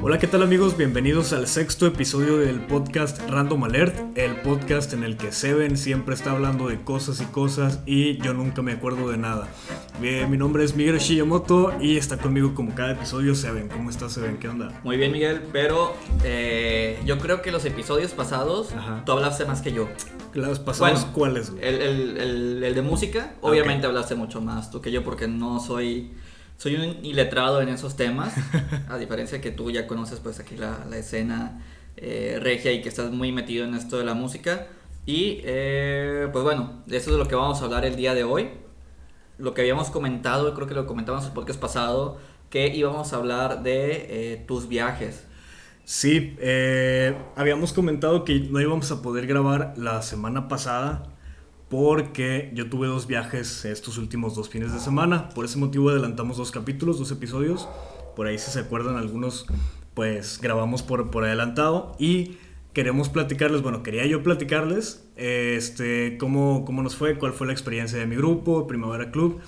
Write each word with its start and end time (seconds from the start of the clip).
Hola, 0.00 0.18
¿qué 0.18 0.26
tal 0.28 0.42
amigos? 0.42 0.76
Bienvenidos 0.76 1.32
al 1.32 1.46
sexto 1.48 1.86
episodio 1.86 2.38
del 2.38 2.60
podcast 2.60 3.20
Random 3.28 3.64
Alert, 3.64 4.16
el 4.16 4.36
podcast 4.36 4.92
en 4.92 5.02
el 5.02 5.16
que 5.16 5.32
Seven 5.32 5.76
siempre 5.76 6.14
está 6.14 6.30
hablando 6.32 6.68
de 6.68 6.80
cosas 6.82 7.20
y 7.20 7.24
cosas 7.26 7.80
y 7.84 8.16
yo 8.22 8.32
nunca 8.32 8.62
me 8.62 8.72
acuerdo 8.72 9.10
de 9.10 9.18
nada. 9.18 9.48
Bien, 10.00 10.30
mi 10.30 10.36
nombre 10.36 10.62
es 10.64 10.76
Miguel 10.76 10.98
Shiyamoto 10.98 11.72
y 11.80 11.96
está 11.96 12.16
conmigo 12.16 12.54
como 12.54 12.74
cada 12.74 12.92
episodio 12.92 13.34
Seven. 13.34 13.68
¿Cómo 13.68 13.90
estás 13.90 14.12
Seven? 14.12 14.38
¿Qué 14.38 14.48
onda? 14.48 14.80
Muy 14.84 14.96
bien 14.96 15.10
Miguel, 15.12 15.42
pero 15.52 15.94
eh, 16.24 16.98
yo 17.04 17.18
creo 17.18 17.42
que 17.42 17.50
los 17.50 17.64
episodios 17.64 18.12
pasados 18.12 18.72
Ajá. 18.72 19.02
tú 19.04 19.12
hablaste 19.12 19.44
más 19.46 19.60
que 19.62 19.72
yo. 19.72 19.88
¿Los 20.32 20.60
pasados 20.60 21.00
Bueno, 21.00 21.12
cuáles? 21.14 21.52
El, 21.60 21.74
el- 21.82 22.16
el- 22.18 22.64
el 22.64 22.74
de 22.74 22.82
música, 22.82 23.34
obviamente 23.40 23.86
hablaste 23.86 24.14
mucho 24.14 24.40
más 24.40 24.70
tú 24.70 24.80
que 24.80 24.92
yo 24.92 25.02
porque 25.02 25.26
no 25.28 25.58
soy... 25.60 26.12
Soy 26.58 26.74
un 26.74 27.04
iletrado 27.04 27.62
en 27.62 27.68
esos 27.68 27.94
temas, 27.94 28.34
a 28.88 28.98
diferencia 28.98 29.40
que 29.40 29.52
tú 29.52 29.70
ya 29.70 29.86
conoces 29.86 30.18
pues 30.18 30.40
aquí 30.40 30.56
la, 30.56 30.84
la 30.90 30.98
escena 30.98 31.64
eh, 31.96 32.40
regia 32.42 32.72
y 32.72 32.82
que 32.82 32.88
estás 32.88 33.12
muy 33.12 33.30
metido 33.30 33.64
en 33.64 33.74
esto 33.74 33.96
de 33.96 34.04
la 34.04 34.14
música. 34.14 34.66
Y 35.06 35.40
eh, 35.44 36.28
pues 36.32 36.42
bueno, 36.42 36.82
eso 36.88 36.96
es 36.96 37.06
de 37.06 37.16
lo 37.16 37.28
que 37.28 37.36
vamos 37.36 37.62
a 37.62 37.64
hablar 37.64 37.84
el 37.84 37.94
día 37.94 38.12
de 38.12 38.24
hoy. 38.24 38.50
Lo 39.38 39.54
que 39.54 39.60
habíamos 39.60 39.90
comentado, 39.90 40.52
creo 40.54 40.66
que 40.66 40.74
lo 40.74 40.84
comentamos 40.84 41.22
en 41.22 41.28
el 41.28 41.34
podcast 41.34 41.60
pasado, 41.60 42.18
que 42.50 42.66
íbamos 42.74 43.12
a 43.12 43.16
hablar 43.16 43.62
de 43.62 44.32
eh, 44.32 44.44
tus 44.48 44.66
viajes. 44.66 45.24
Sí, 45.84 46.36
eh, 46.40 47.16
habíamos 47.36 47.72
comentado 47.72 48.24
que 48.24 48.40
no 48.40 48.60
íbamos 48.60 48.90
a 48.90 49.00
poder 49.00 49.28
grabar 49.28 49.74
la 49.76 50.02
semana 50.02 50.48
pasada 50.48 51.04
porque 51.68 52.50
yo 52.54 52.70
tuve 52.70 52.86
dos 52.86 53.06
viajes 53.06 53.64
estos 53.64 53.98
últimos 53.98 54.34
dos 54.34 54.48
fines 54.48 54.72
de 54.72 54.80
semana. 54.80 55.28
Por 55.30 55.44
ese 55.44 55.58
motivo 55.58 55.90
adelantamos 55.90 56.36
dos 56.36 56.50
capítulos, 56.50 56.98
dos 56.98 57.10
episodios. 57.10 57.68
Por 58.16 58.26
ahí 58.26 58.38
si 58.38 58.50
se 58.50 58.60
acuerdan 58.60 58.96
algunos, 58.96 59.46
pues 59.94 60.40
grabamos 60.40 60.82
por, 60.82 61.10
por 61.10 61.24
adelantado 61.24 61.94
y 61.98 62.38
queremos 62.72 63.08
platicarles, 63.08 63.62
bueno, 63.62 63.82
quería 63.82 64.06
yo 64.06 64.22
platicarles 64.22 65.06
este, 65.16 66.16
cómo, 66.18 66.64
cómo 66.64 66.82
nos 66.82 66.96
fue, 66.96 67.18
cuál 67.18 67.32
fue 67.32 67.46
la 67.46 67.52
experiencia 67.52 67.98
de 67.98 68.06
mi 68.06 68.16
grupo, 68.16 68.66
Primavera 68.66 69.10
Club. 69.10 69.40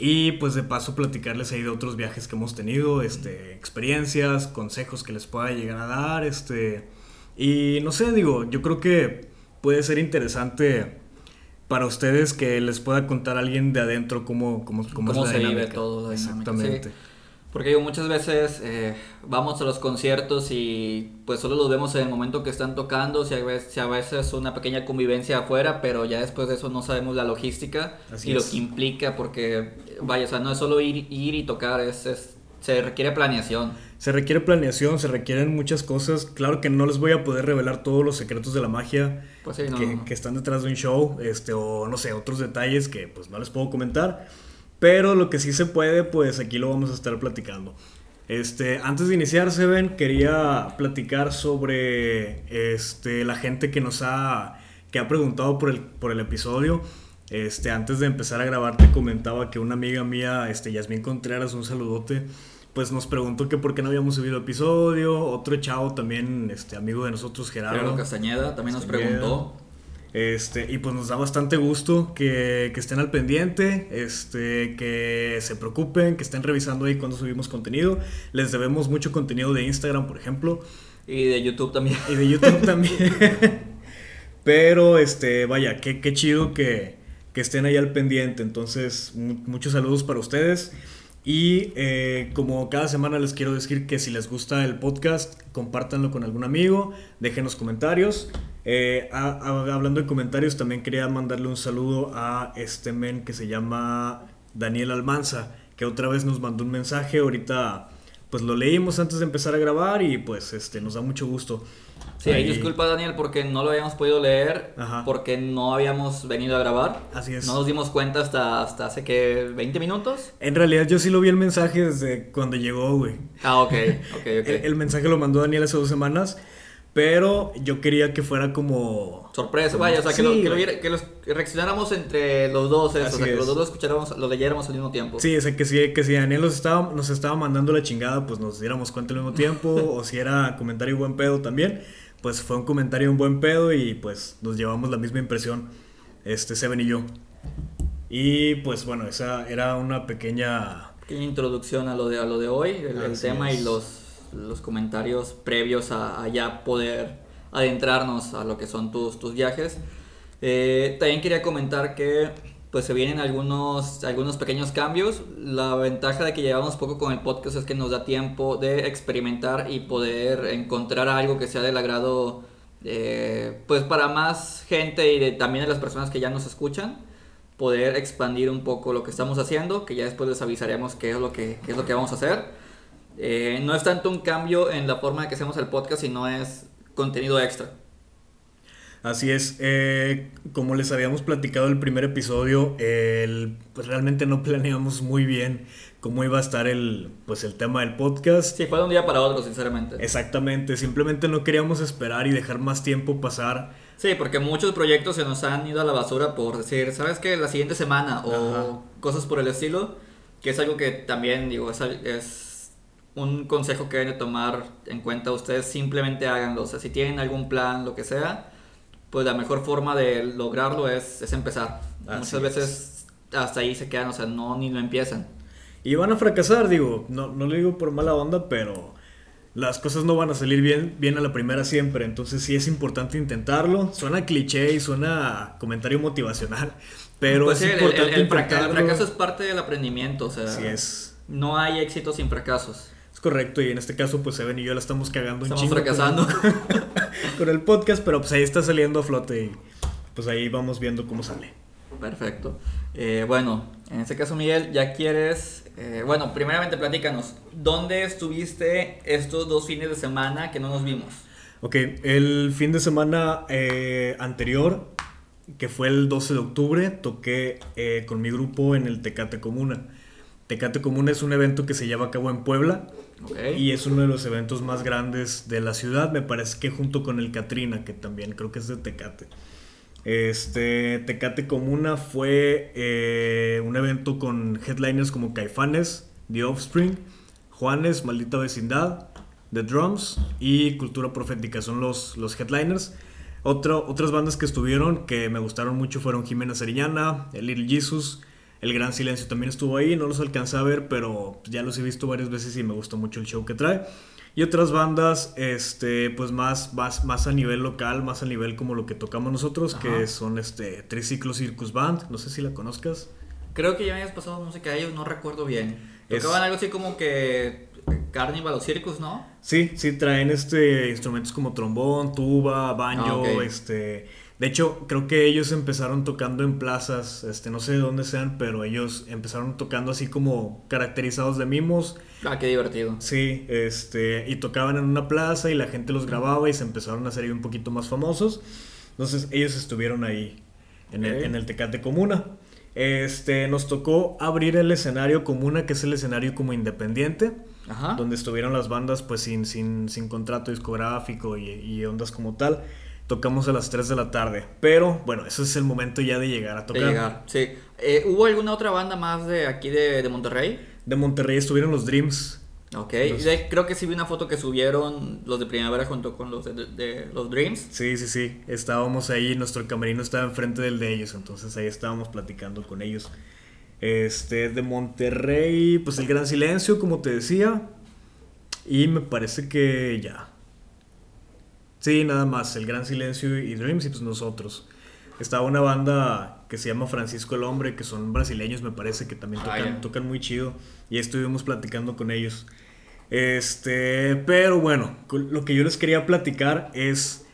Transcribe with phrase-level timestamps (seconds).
[0.00, 5.02] Y pues de paso platicarles ahí de otros viajes que hemos tenido, este, experiencias, consejos
[5.02, 6.86] que les pueda llegar a dar, este,
[7.36, 9.28] y no sé, digo, yo creo que
[9.60, 10.98] puede ser interesante
[11.68, 15.32] para ustedes que les pueda contar a alguien de adentro cómo, cómo, cómo, cómo es
[15.32, 15.74] la se vive dinámica.
[15.74, 16.88] todo la dinámica, Exactamente.
[16.90, 16.94] sí.
[17.52, 18.94] Porque digo, muchas veces eh,
[19.26, 23.24] vamos a los conciertos y pues solo los vemos en el momento que están tocando,
[23.24, 26.68] si a veces, si a veces una pequeña convivencia afuera, pero ya después de eso
[26.68, 28.44] no sabemos la logística Así y es.
[28.44, 32.04] lo que implica, porque vaya, o sea, no es solo ir, ir y tocar, es,
[32.06, 33.72] es- se requiere planeación.
[33.98, 36.26] Se requiere planeación, se requieren muchas cosas.
[36.26, 39.56] Claro que no les voy a poder revelar todos los secretos de la magia Pues
[39.56, 40.04] sí, no, que, no.
[40.04, 43.38] que están detrás de un show, este, o no sé, otros detalles que pues no
[43.38, 44.28] les puedo comentar.
[44.78, 47.74] Pero lo que sí se puede, pues aquí lo vamos a estar platicando.
[48.28, 52.42] Este, antes de iniciar, Seven, quería platicar sobre
[52.74, 54.60] este, la gente que nos ha,
[54.90, 56.82] que ha preguntado por el, por el episodio.
[57.30, 61.52] Este, antes de empezar a grabar te comentaba que una amiga mía, este, Yasmín Contreras,
[61.54, 62.22] un saludote,
[62.72, 65.18] pues nos preguntó que por qué no habíamos subido episodio.
[65.24, 67.78] Otro chavo también, este, amigo de nosotros, Gerardo.
[67.78, 69.54] Gerardo Castañeda también nos preguntó.
[70.14, 75.54] Este, y pues nos da bastante gusto que, que estén al pendiente, este, que se
[75.54, 77.98] preocupen, que estén revisando ahí cuando subimos contenido.
[78.32, 80.60] Les debemos mucho contenido de Instagram, por ejemplo,
[81.06, 81.98] Y de YouTube también.
[82.08, 82.94] y de YouTube también.
[84.44, 86.97] Pero, este, vaya, qué, qué chido que,
[87.38, 88.42] que estén ahí al pendiente.
[88.42, 90.72] Entonces, mu- muchos saludos para ustedes.
[91.24, 96.10] Y eh, como cada semana les quiero decir que si les gusta el podcast, compártanlo
[96.10, 98.28] con algún amigo, déjenos comentarios.
[98.64, 104.26] Eh, hablando de comentarios, también quería mandarle un saludo a este men que se llama
[104.54, 107.18] Daniel Almanza, que otra vez nos mandó un mensaje.
[107.18, 107.88] Ahorita,
[108.30, 111.64] pues lo leímos antes de empezar a grabar y pues este, nos da mucho gusto.
[112.18, 115.02] Sí, ahí Ahí- disculpa Daniel porque no lo habíamos podido leer, Ajá.
[115.04, 116.98] porque no habíamos venido a grabar.
[117.14, 117.46] Así es.
[117.46, 120.32] No nos dimos cuenta hasta, hasta hace que 20 minutos.
[120.40, 123.14] En realidad yo sí lo vi el mensaje desde cuando llegó, güey.
[123.44, 123.72] Ah, ok,
[124.14, 124.26] ok, ok.
[124.26, 126.38] El, el mensaje lo mandó Daniel hace dos semanas,
[126.92, 129.30] pero yo quería que fuera como...
[129.34, 133.06] Sorpresa, vaya, o sea, que, Sí, lo, que, lo los reaccionáramos entre los dos, eso,
[133.06, 133.36] o sea, que es.
[133.36, 135.20] los dos lo escucháramos, lo leyéramos al mismo tiempo.
[135.20, 138.26] Sí, o sea, que si, que si Daniel nos estaba, nos estaba mandando la chingada,
[138.26, 141.82] pues nos diéramos cuenta al mismo tiempo, o si era comentario buen pedo también,
[142.20, 145.68] pues fue un comentario un buen pedo y pues nos llevamos la misma impresión,
[146.24, 147.02] este Seven y yo.
[148.10, 150.92] Y pues bueno, esa era una pequeña...
[151.00, 153.60] Pequeña introducción a lo de, a lo de hoy, el, tema es.
[153.60, 153.84] y los,
[154.32, 157.18] los comentarios previos a, ya poder
[157.52, 159.78] adentrarnos a lo que son tus, tus viajes.
[160.40, 162.30] Eh, también quería comentar que
[162.70, 165.22] pues se vienen algunos, algunos pequeños cambios.
[165.38, 168.86] La ventaja de que llevamos poco con el podcast es que nos da tiempo de
[168.86, 172.42] experimentar y poder encontrar algo que sea del agrado
[172.84, 176.98] eh, pues para más gente y también de las personas que ya nos escuchan
[177.56, 181.16] poder expandir un poco lo que estamos haciendo, que ya después les avisaremos qué es
[181.16, 182.44] lo que, qué es lo que vamos a hacer.
[183.18, 186.28] Eh, no es tanto un cambio en la forma en que hacemos el podcast, sino
[186.28, 187.72] es contenido extra.
[189.02, 195.02] Así es, eh, como les habíamos platicado el primer episodio, el, pues realmente no planeamos
[195.02, 195.66] muy bien
[196.00, 198.56] cómo iba a estar el, pues el tema del podcast.
[198.56, 199.96] Sí, fue de un día para otro, sinceramente.
[200.00, 203.72] Exactamente, simplemente no queríamos esperar y dejar más tiempo pasar.
[203.96, 207.36] Sí, porque muchos proyectos se nos han ido a la basura por decir, ¿sabes qué?
[207.36, 208.78] La siguiente semana o Ajá.
[209.00, 209.96] cosas por el estilo,
[210.40, 212.47] que es algo que también, digo, es, es
[213.14, 216.62] un consejo que deben de tomar en cuenta ustedes, simplemente háganlo.
[216.62, 218.50] O sea, si tienen algún plan, lo que sea,
[219.10, 221.80] pues la mejor forma de lograrlo es, es empezar.
[222.06, 222.42] Así Muchas es.
[222.42, 225.26] veces hasta ahí se quedan, o sea, no ni lo empiezan.
[225.84, 228.94] Y van a fracasar, digo, no, no lo digo por mala onda, pero
[229.54, 232.68] las cosas no van a salir bien, bien a la primera siempre, entonces sí es
[232.68, 233.92] importante intentarlo.
[233.94, 236.72] Suena cliché y suena comentario motivacional,
[237.18, 238.78] pero Pues es el, importante el- el fraca- intentarlo.
[238.80, 241.16] el fracaso es parte del aprendimiento, o sea, es.
[241.26, 242.90] no hay éxito sin fracasos.
[243.18, 245.60] Es correcto, y en este caso, pues Evan y yo la estamos cagando un Estamos
[245.60, 246.28] chingo con- fracasando.
[247.38, 249.50] con el podcast, pero pues ahí está saliendo a flote y
[250.14, 251.52] pues ahí vamos viendo cómo sale.
[252.00, 252.60] Perfecto.
[252.94, 255.64] Eh, bueno, en este caso, Miguel, ya quieres.
[255.76, 257.34] eh, bueno, primeramente platícanos.
[257.52, 261.12] ¿Dónde estuviste estos dos fines de semana que no nos vimos?
[261.60, 264.86] Ok, el fin de semana eh, anterior,
[265.58, 269.88] que fue el 12 de octubre, toqué eh, con mi grupo en el Tecate Comuna.
[270.48, 272.88] Tecate Comuna es un evento que se lleva a cabo en Puebla
[273.58, 277.02] y es uno de los eventos más grandes de la ciudad, me parece que junto
[277.04, 279.26] con el Katrina, que también creo que es de Tecate.
[280.04, 286.98] Este, Tecate Comuna fue eh, un evento con headliners como Caifanes, The Offspring,
[287.50, 289.08] Juanes, Maldita Vecindad,
[289.52, 291.60] The Drums y Cultura Profética.
[291.60, 292.94] Son los, los headliners.
[293.42, 298.22] Otro- otras bandas que estuvieron que me gustaron mucho fueron Jimena Sariñana, el Little Jesus,
[298.60, 299.96] El Gran Silencio también estuvo ahí.
[299.96, 302.96] No los alcancé a ver, pero ya los he visto varias veces y me gustó
[302.96, 303.82] mucho el show que trae.
[304.34, 308.74] Y otras bandas, este, pues más, más, más a nivel local, más a nivel como
[308.74, 309.82] lo que tocamos nosotros, Ajá.
[309.82, 312.08] que son este Triciclo Circus Band.
[312.10, 313.10] No sé si la conozcas.
[313.54, 315.78] Creo que ya me habías pasado música de ellos, no recuerdo bien.
[316.08, 317.66] Es- Tocaban algo así como que.
[318.10, 319.26] Carnival o Circus, ¿no?
[319.40, 324.08] Sí, sí, traen este instrumentos como trombón, tuba, banjo, Ah, este...
[324.38, 328.38] De hecho, creo que ellos empezaron tocando en plazas, este, no sé de dónde sean,
[328.38, 331.96] pero ellos empezaron tocando así como caracterizados de mimos.
[332.24, 332.94] Ah, qué divertido.
[333.00, 337.04] Sí, este, y tocaban en una plaza y la gente los grababa y se empezaron
[337.06, 338.40] a hacer ahí un poquito más famosos.
[338.92, 340.40] Entonces ellos estuvieron ahí
[340.92, 341.22] en, el, Ok.
[341.24, 342.24] en el Tecate Comuna.
[342.76, 347.32] Este, nos tocó abrir el escenario Comuna, que es el escenario como independiente
[347.68, 347.94] Ajá.
[347.94, 352.62] donde estuvieron las bandas pues sin, sin, sin contrato discográfico y, y ondas como tal.
[353.08, 354.44] Tocamos a las 3 de la tarde.
[354.60, 356.82] Pero bueno, ese es el momento ya de llegar a De tocar.
[356.82, 357.48] llegar, sí.
[357.78, 360.60] Eh, ¿Hubo alguna otra banda más de aquí de, de Monterrey?
[360.86, 362.40] De Monterrey estuvieron los Dreams.
[362.76, 366.18] Ok, Los- de- creo que sí vi una foto que subieron los de primavera junto
[366.18, 367.66] con los de, de- de los Dreams.
[367.70, 368.42] Sí, sí, sí.
[368.46, 373.10] Estábamos ahí, nuestro camerino estaba enfrente del de ellos, entonces ahí estábamos platicando con ellos.
[373.80, 377.62] Este, de Monterrey, pues el Gran Silencio, como te decía.
[378.66, 380.27] Y me parece que ya.
[381.80, 384.66] Sí, nada más, el Gran Silencio y Dreams y pues nosotros.
[385.20, 389.16] Estaba una banda que se llama Francisco el Hombre, que son brasileños, me parece que
[389.16, 390.54] también Ah, tocan, muy chido.
[390.90, 392.46] Y estuvimos platicando con ellos.
[393.10, 397.26] Este, pero bueno, lo que yo les quería platicar es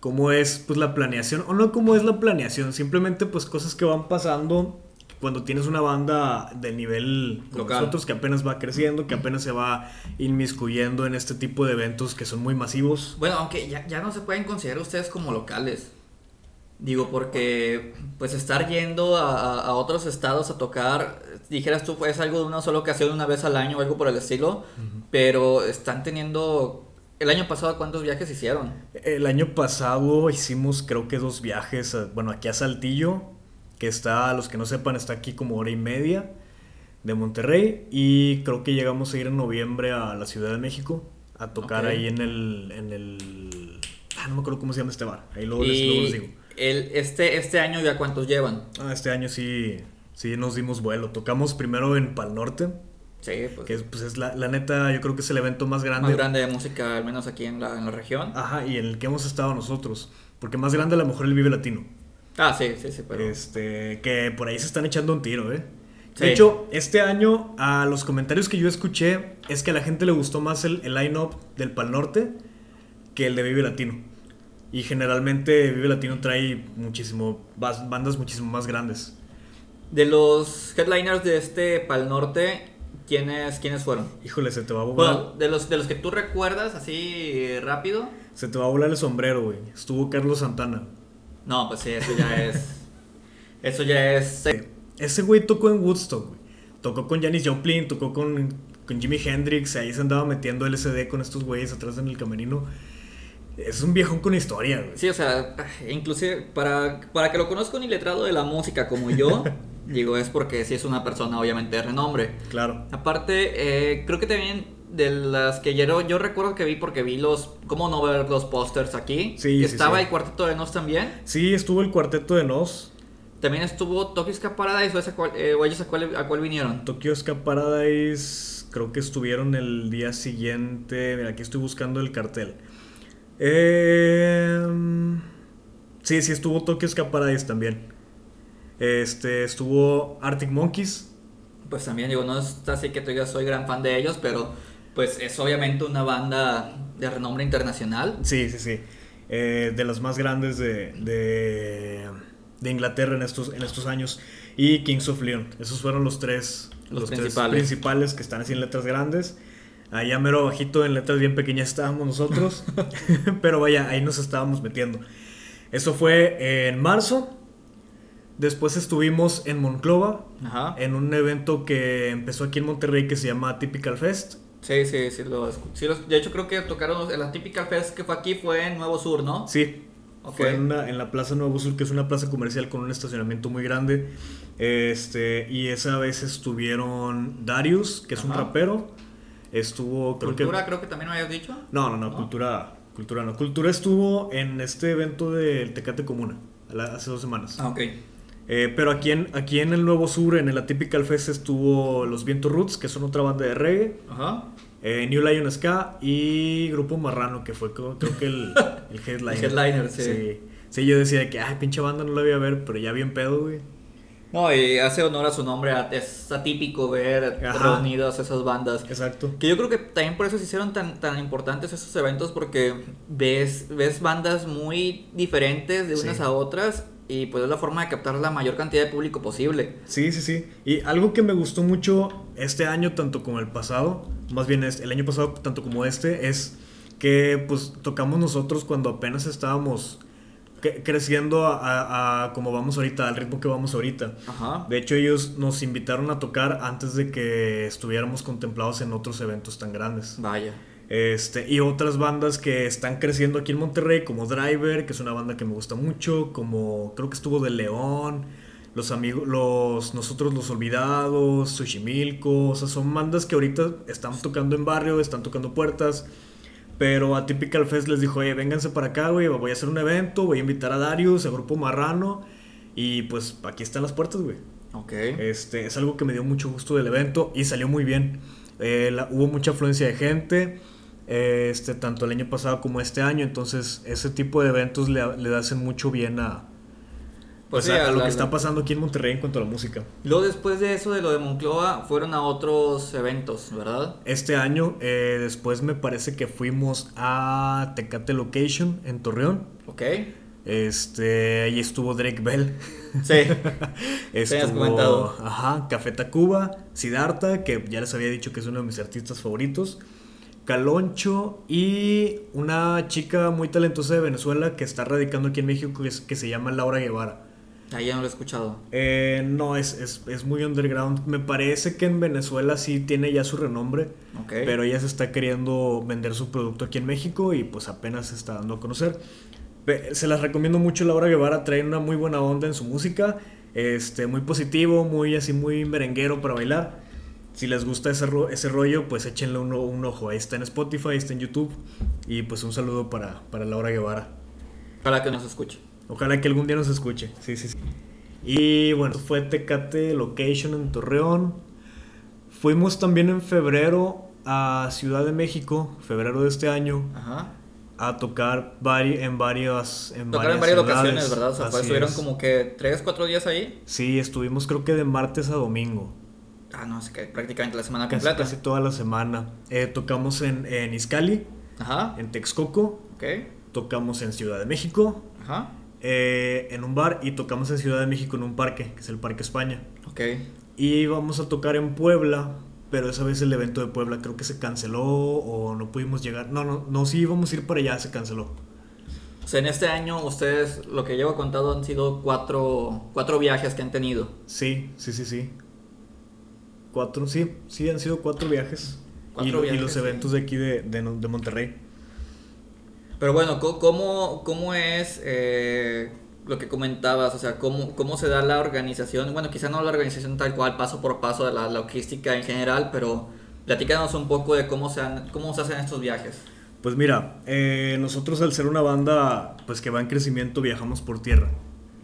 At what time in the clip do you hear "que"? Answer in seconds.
3.74-3.86, 8.04-8.12, 9.06-9.14, 12.14-12.26, 31.08-31.18, 33.78-33.88, 34.48-34.56, 38.64-38.72, 53.66-53.72, 55.14-55.22, 58.98-59.06, 64.00-64.32, 68.48-68.58, 69.62-69.70, 73.14-73.26, 85.86-85.94, 107.32-107.38, 114.18-114.26, 115.60-115.74, 116.54-116.64, 119.60-119.68, 128.92-129.00, 142.90-143.00, 158.14-158.22, 171.64-172.10, 173.08-173.16, 176.48-176.60, 177.94-178.02, 181.76-181.84, 188.08-188.14, 190.60-190.66, 190.80-190.86, 202.76-202.88, 207.42-207.54, 208.18-208.26, 211.30-211.38, 219.38-219.46, 219.68-219.78, 231.12-231.22, 236.98-237.44, 243.40-243.48, 247.10-247.66, 252.38-252.66, 254.86-254.92, 255.36-255.44, 257.08-257.14, 263.24-263.34, 275.96-276.04, 288.04-288.10, 296.16-296.26, 307.44-307.64, 308.32-308.40, 314.56-314.64, 315.82-315.88, 316.00-316.16, 321.76-321.86, 345.02-345.10, 346.20-346.28, 362.16-362.54, 364.64-364.74, 366.90-367.04, 378.74-378.80, 384.16-384.24, 390.84-390.96, 393.54-393.62, 406.38-406.48, 419.60-419.70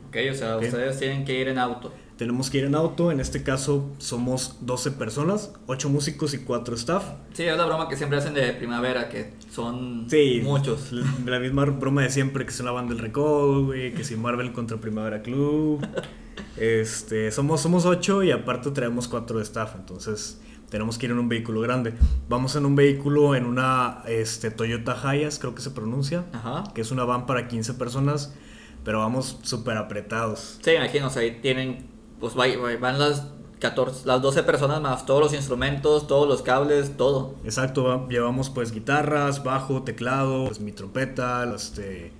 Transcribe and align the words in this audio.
Ok, 0.09 0.16
o 0.30 0.35
sea, 0.35 0.56
ustedes 0.56 0.99
tienen 0.99 1.25
que 1.25 1.38
ir 1.38 1.49
en 1.49 1.59
auto. 1.59 1.92
Tenemos 2.21 2.50
que 2.50 2.59
ir 2.59 2.65
en 2.65 2.75
auto, 2.75 3.11
en 3.11 3.19
este 3.19 3.43
caso 3.43 3.89
somos 3.97 4.59
12 4.61 4.91
personas, 4.91 5.55
8 5.69 5.89
músicos 5.89 6.35
y 6.35 6.41
4 6.41 6.75
staff. 6.75 7.03
Sí, 7.33 7.45
es 7.45 7.57
la 7.57 7.65
broma 7.65 7.89
que 7.89 7.97
siempre 7.97 8.19
hacen 8.19 8.35
de 8.35 8.53
primavera, 8.53 9.09
que 9.09 9.33
son 9.50 10.05
Sí, 10.11 10.43
muchos. 10.45 10.93
La 11.25 11.39
misma 11.39 11.65
broma 11.65 12.03
de 12.03 12.11
siempre, 12.11 12.45
que 12.45 12.50
es 12.50 12.61
una 12.61 12.73
banda 12.73 12.93
del 12.93 13.03
recodo, 13.03 13.65
güey, 13.65 13.95
que 13.95 14.05
si 14.05 14.17
Marvel 14.17 14.53
contra 14.53 14.77
Primavera 14.77 15.23
Club. 15.23 15.81
Este, 16.59 17.33
somos, 17.33 17.62
somos 17.62 17.87
8 17.87 18.23
y 18.25 18.33
aparte 18.33 18.71
traemos 18.71 19.09
4 19.09 19.39
de 19.39 19.43
staff, 19.43 19.77
entonces 19.77 20.43
tenemos 20.69 20.99
que 20.99 21.07
ir 21.07 21.12
en 21.12 21.21
un 21.21 21.29
vehículo 21.31 21.62
grande. 21.62 21.95
Vamos 22.29 22.55
en 22.55 22.67
un 22.67 22.77
vehículo, 22.77 23.35
en 23.35 23.47
una 23.47 24.03
este, 24.07 24.50
Toyota 24.50 24.95
Hiace, 24.95 25.41
creo 25.41 25.55
que 25.55 25.62
se 25.62 25.71
pronuncia, 25.71 26.27
Ajá. 26.35 26.65
que 26.75 26.83
es 26.83 26.91
una 26.91 27.05
van 27.05 27.25
para 27.25 27.49
15 27.49 27.73
personas, 27.75 28.35
pero 28.85 28.99
vamos 28.99 29.39
súper 29.43 29.79
apretados. 29.79 30.59
Sí, 30.62 30.73
imagino, 30.73 31.07
o 31.07 31.11
sea, 31.11 31.23
ahí 31.23 31.39
tienen, 31.41 31.89
pues 32.21 32.35
va- 32.39 32.47
va- 32.62 32.77
van 32.79 32.99
las 32.99 33.27
14, 33.59 34.07
las 34.07 34.23
12 34.23 34.43
personas 34.43 34.81
más 34.81 35.05
todos 35.07 35.21
los 35.21 35.35
instrumentos, 35.35 36.07
todos 36.07 36.27
los 36.29 36.43
cables, 36.43 36.97
todo. 36.97 37.35
Exacto, 37.45 37.85
va- 37.85 38.07
llevamos 38.09 38.49
pues 38.50 38.73
guitarras, 38.73 39.43
bajo, 39.45 39.83
teclado, 39.83 40.45
pues, 40.47 40.61
mi 40.61 40.73
trompeta, 40.73 41.45
los, 41.47 41.65
este, 41.65 42.12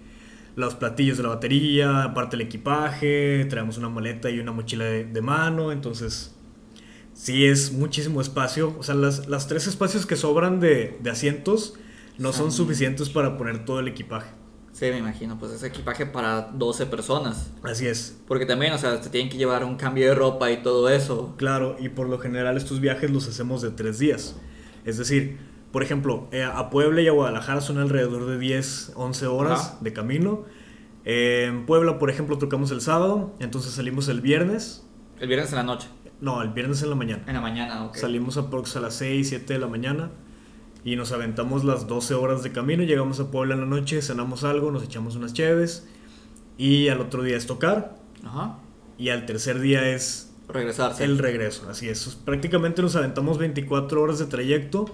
los 0.57 0.75
platillos 0.75 1.17
de 1.17 1.23
la 1.23 1.29
batería, 1.31 2.03
aparte 2.05 2.37
el 2.37 2.43
equipaje, 2.43 3.47
traemos 3.49 3.79
una 3.79 3.89
maleta 3.89 4.29
y 4.31 4.39
una 4.41 4.53
mochila 4.53 4.85
de, 4.85 5.05
de 5.05 5.23
mano, 5.23 5.73
entonces 5.73 6.35
sí 7.15 7.47
es 7.47 7.73
muchísimo 7.73 8.21
espacio, 8.21 8.75
o 8.79 8.83
sea, 8.83 8.95
las, 8.95 9.27
las 9.29 9.47
tres 9.47 9.67
espacios 9.67 10.05
que 10.07 10.17
sobran 10.17 10.61
de, 10.61 10.99
de 11.03 11.11
asientos 11.11 11.75
no 12.19 12.33
Son- 12.35 12.53
suficientes 12.53 13.09
para 13.09 13.39
poner 13.39 13.65
todo 13.65 13.81
el 13.81 13.89
equipaje. 13.89 14.29
Sí, 14.81 14.87
me 14.87 14.97
imagino, 14.97 15.39
pues 15.39 15.53
es 15.53 15.63
equipaje 15.63 16.07
para 16.07 16.41
12 16.55 16.87
personas. 16.87 17.51
Así 17.63 17.87
es, 17.87 18.19
Porque 18.27 18.47
también, 18.47 18.73
o 18.73 18.79
sea, 18.79 19.03
se 19.03 19.11
tienen 19.11 19.31
que 19.31 19.37
llevar 19.37 19.63
un 19.63 19.77
cambio 19.77 20.09
de 20.09 20.15
ropa 20.15 20.51
y 20.51 20.63
todo 20.63 20.89
eso. 20.89 21.35
Claro, 21.37 21.77
y 21.79 21.91
por 21.91 22.09
lo 22.09 22.19
general 22.19 22.57
estos 22.57 22.81
viajes 22.81 23.11
los 23.11 23.29
hacemos 23.29 23.61
de 23.61 23.73
tres 23.73 23.99
días. 23.99 24.37
Es 24.87 24.97
decir, 24.97 25.39
por 25.71 25.83
ejemplo, 25.83 26.29
eh, 26.33 26.45
a 26.45 26.71
Puebla 26.71 27.03
y 27.03 27.09
a 27.09 27.13
Guadalajara 27.13 27.61
son 27.61 27.77
alrededor 27.77 28.25
de 28.25 28.39
10, 28.39 28.93
11 28.97 29.27
horas 29.27 29.61
Ajá. 29.61 29.79
de 29.83 29.93
camino. 29.93 30.47
Eh, 31.05 31.45
en 31.49 31.67
Puebla, 31.67 31.99
por 31.99 32.09
ejemplo, 32.09 32.39
tocamos 32.39 32.71
el 32.71 32.81
sábado, 32.81 33.35
entonces 33.39 33.73
salimos 33.73 34.09
el 34.09 34.23
viernes. 34.23 34.87
El 35.19 35.29
viernes 35.29 35.51
en 35.51 35.57
la 35.57 35.63
noche, 35.63 35.89
No, 36.23 36.41
el 36.41 36.55
viernes 36.55 36.83
en 36.83 36.89
la 36.89 36.97
mañana. 36.97 37.23
en 37.27 37.35
la 37.35 37.43
mañana, 37.43 37.85
ok. 37.85 37.97
Salimos 37.97 38.39
aprox 38.39 38.77
a 38.77 38.81
las 38.81 38.95
6, 38.95 39.29
7 39.29 39.53
de 39.53 39.59
la 39.59 39.67
mañana 39.69 40.11
y 40.85 40.97
nos 40.97 41.13
aventamos 41.13 41.65
las 41.65 41.87
12 41.87 42.15
horas 42.15 42.43
de 42.43 42.53
camino. 42.53 42.83
Llegamos 42.83 43.21
a 43.21 43.31
Puebla 43.31 43.55
en 43.55 43.61
la 43.61 43.67
noche, 43.67 44.01
cenamos 44.03 44.45
algo, 44.45 44.71
nos 44.71 44.83
echamos 44.83 45.17
unas 45.17 45.33
cheves 45.33 45.87
y 46.59 46.89
al 46.89 47.01
otro 47.01 47.23
día 47.23 47.37
es 47.37 47.47
tocar 47.47 47.97
Ajá. 48.25 48.59
y 48.99 49.09
al 49.11 49.27
tercer 49.27 49.61
día 49.61 49.89
es 49.89 50.33
Regresarse. 50.49 51.05
el 51.05 51.19
regreso, 51.19 51.69
así 51.71 51.89
es. 51.89 52.19
Prácticamente 52.25 52.83
nos 52.83 52.97
aventamos 52.97 53.39
24 53.39 54.03
horas 54.03 54.19
de 54.19 54.27
trayecto 54.27 54.87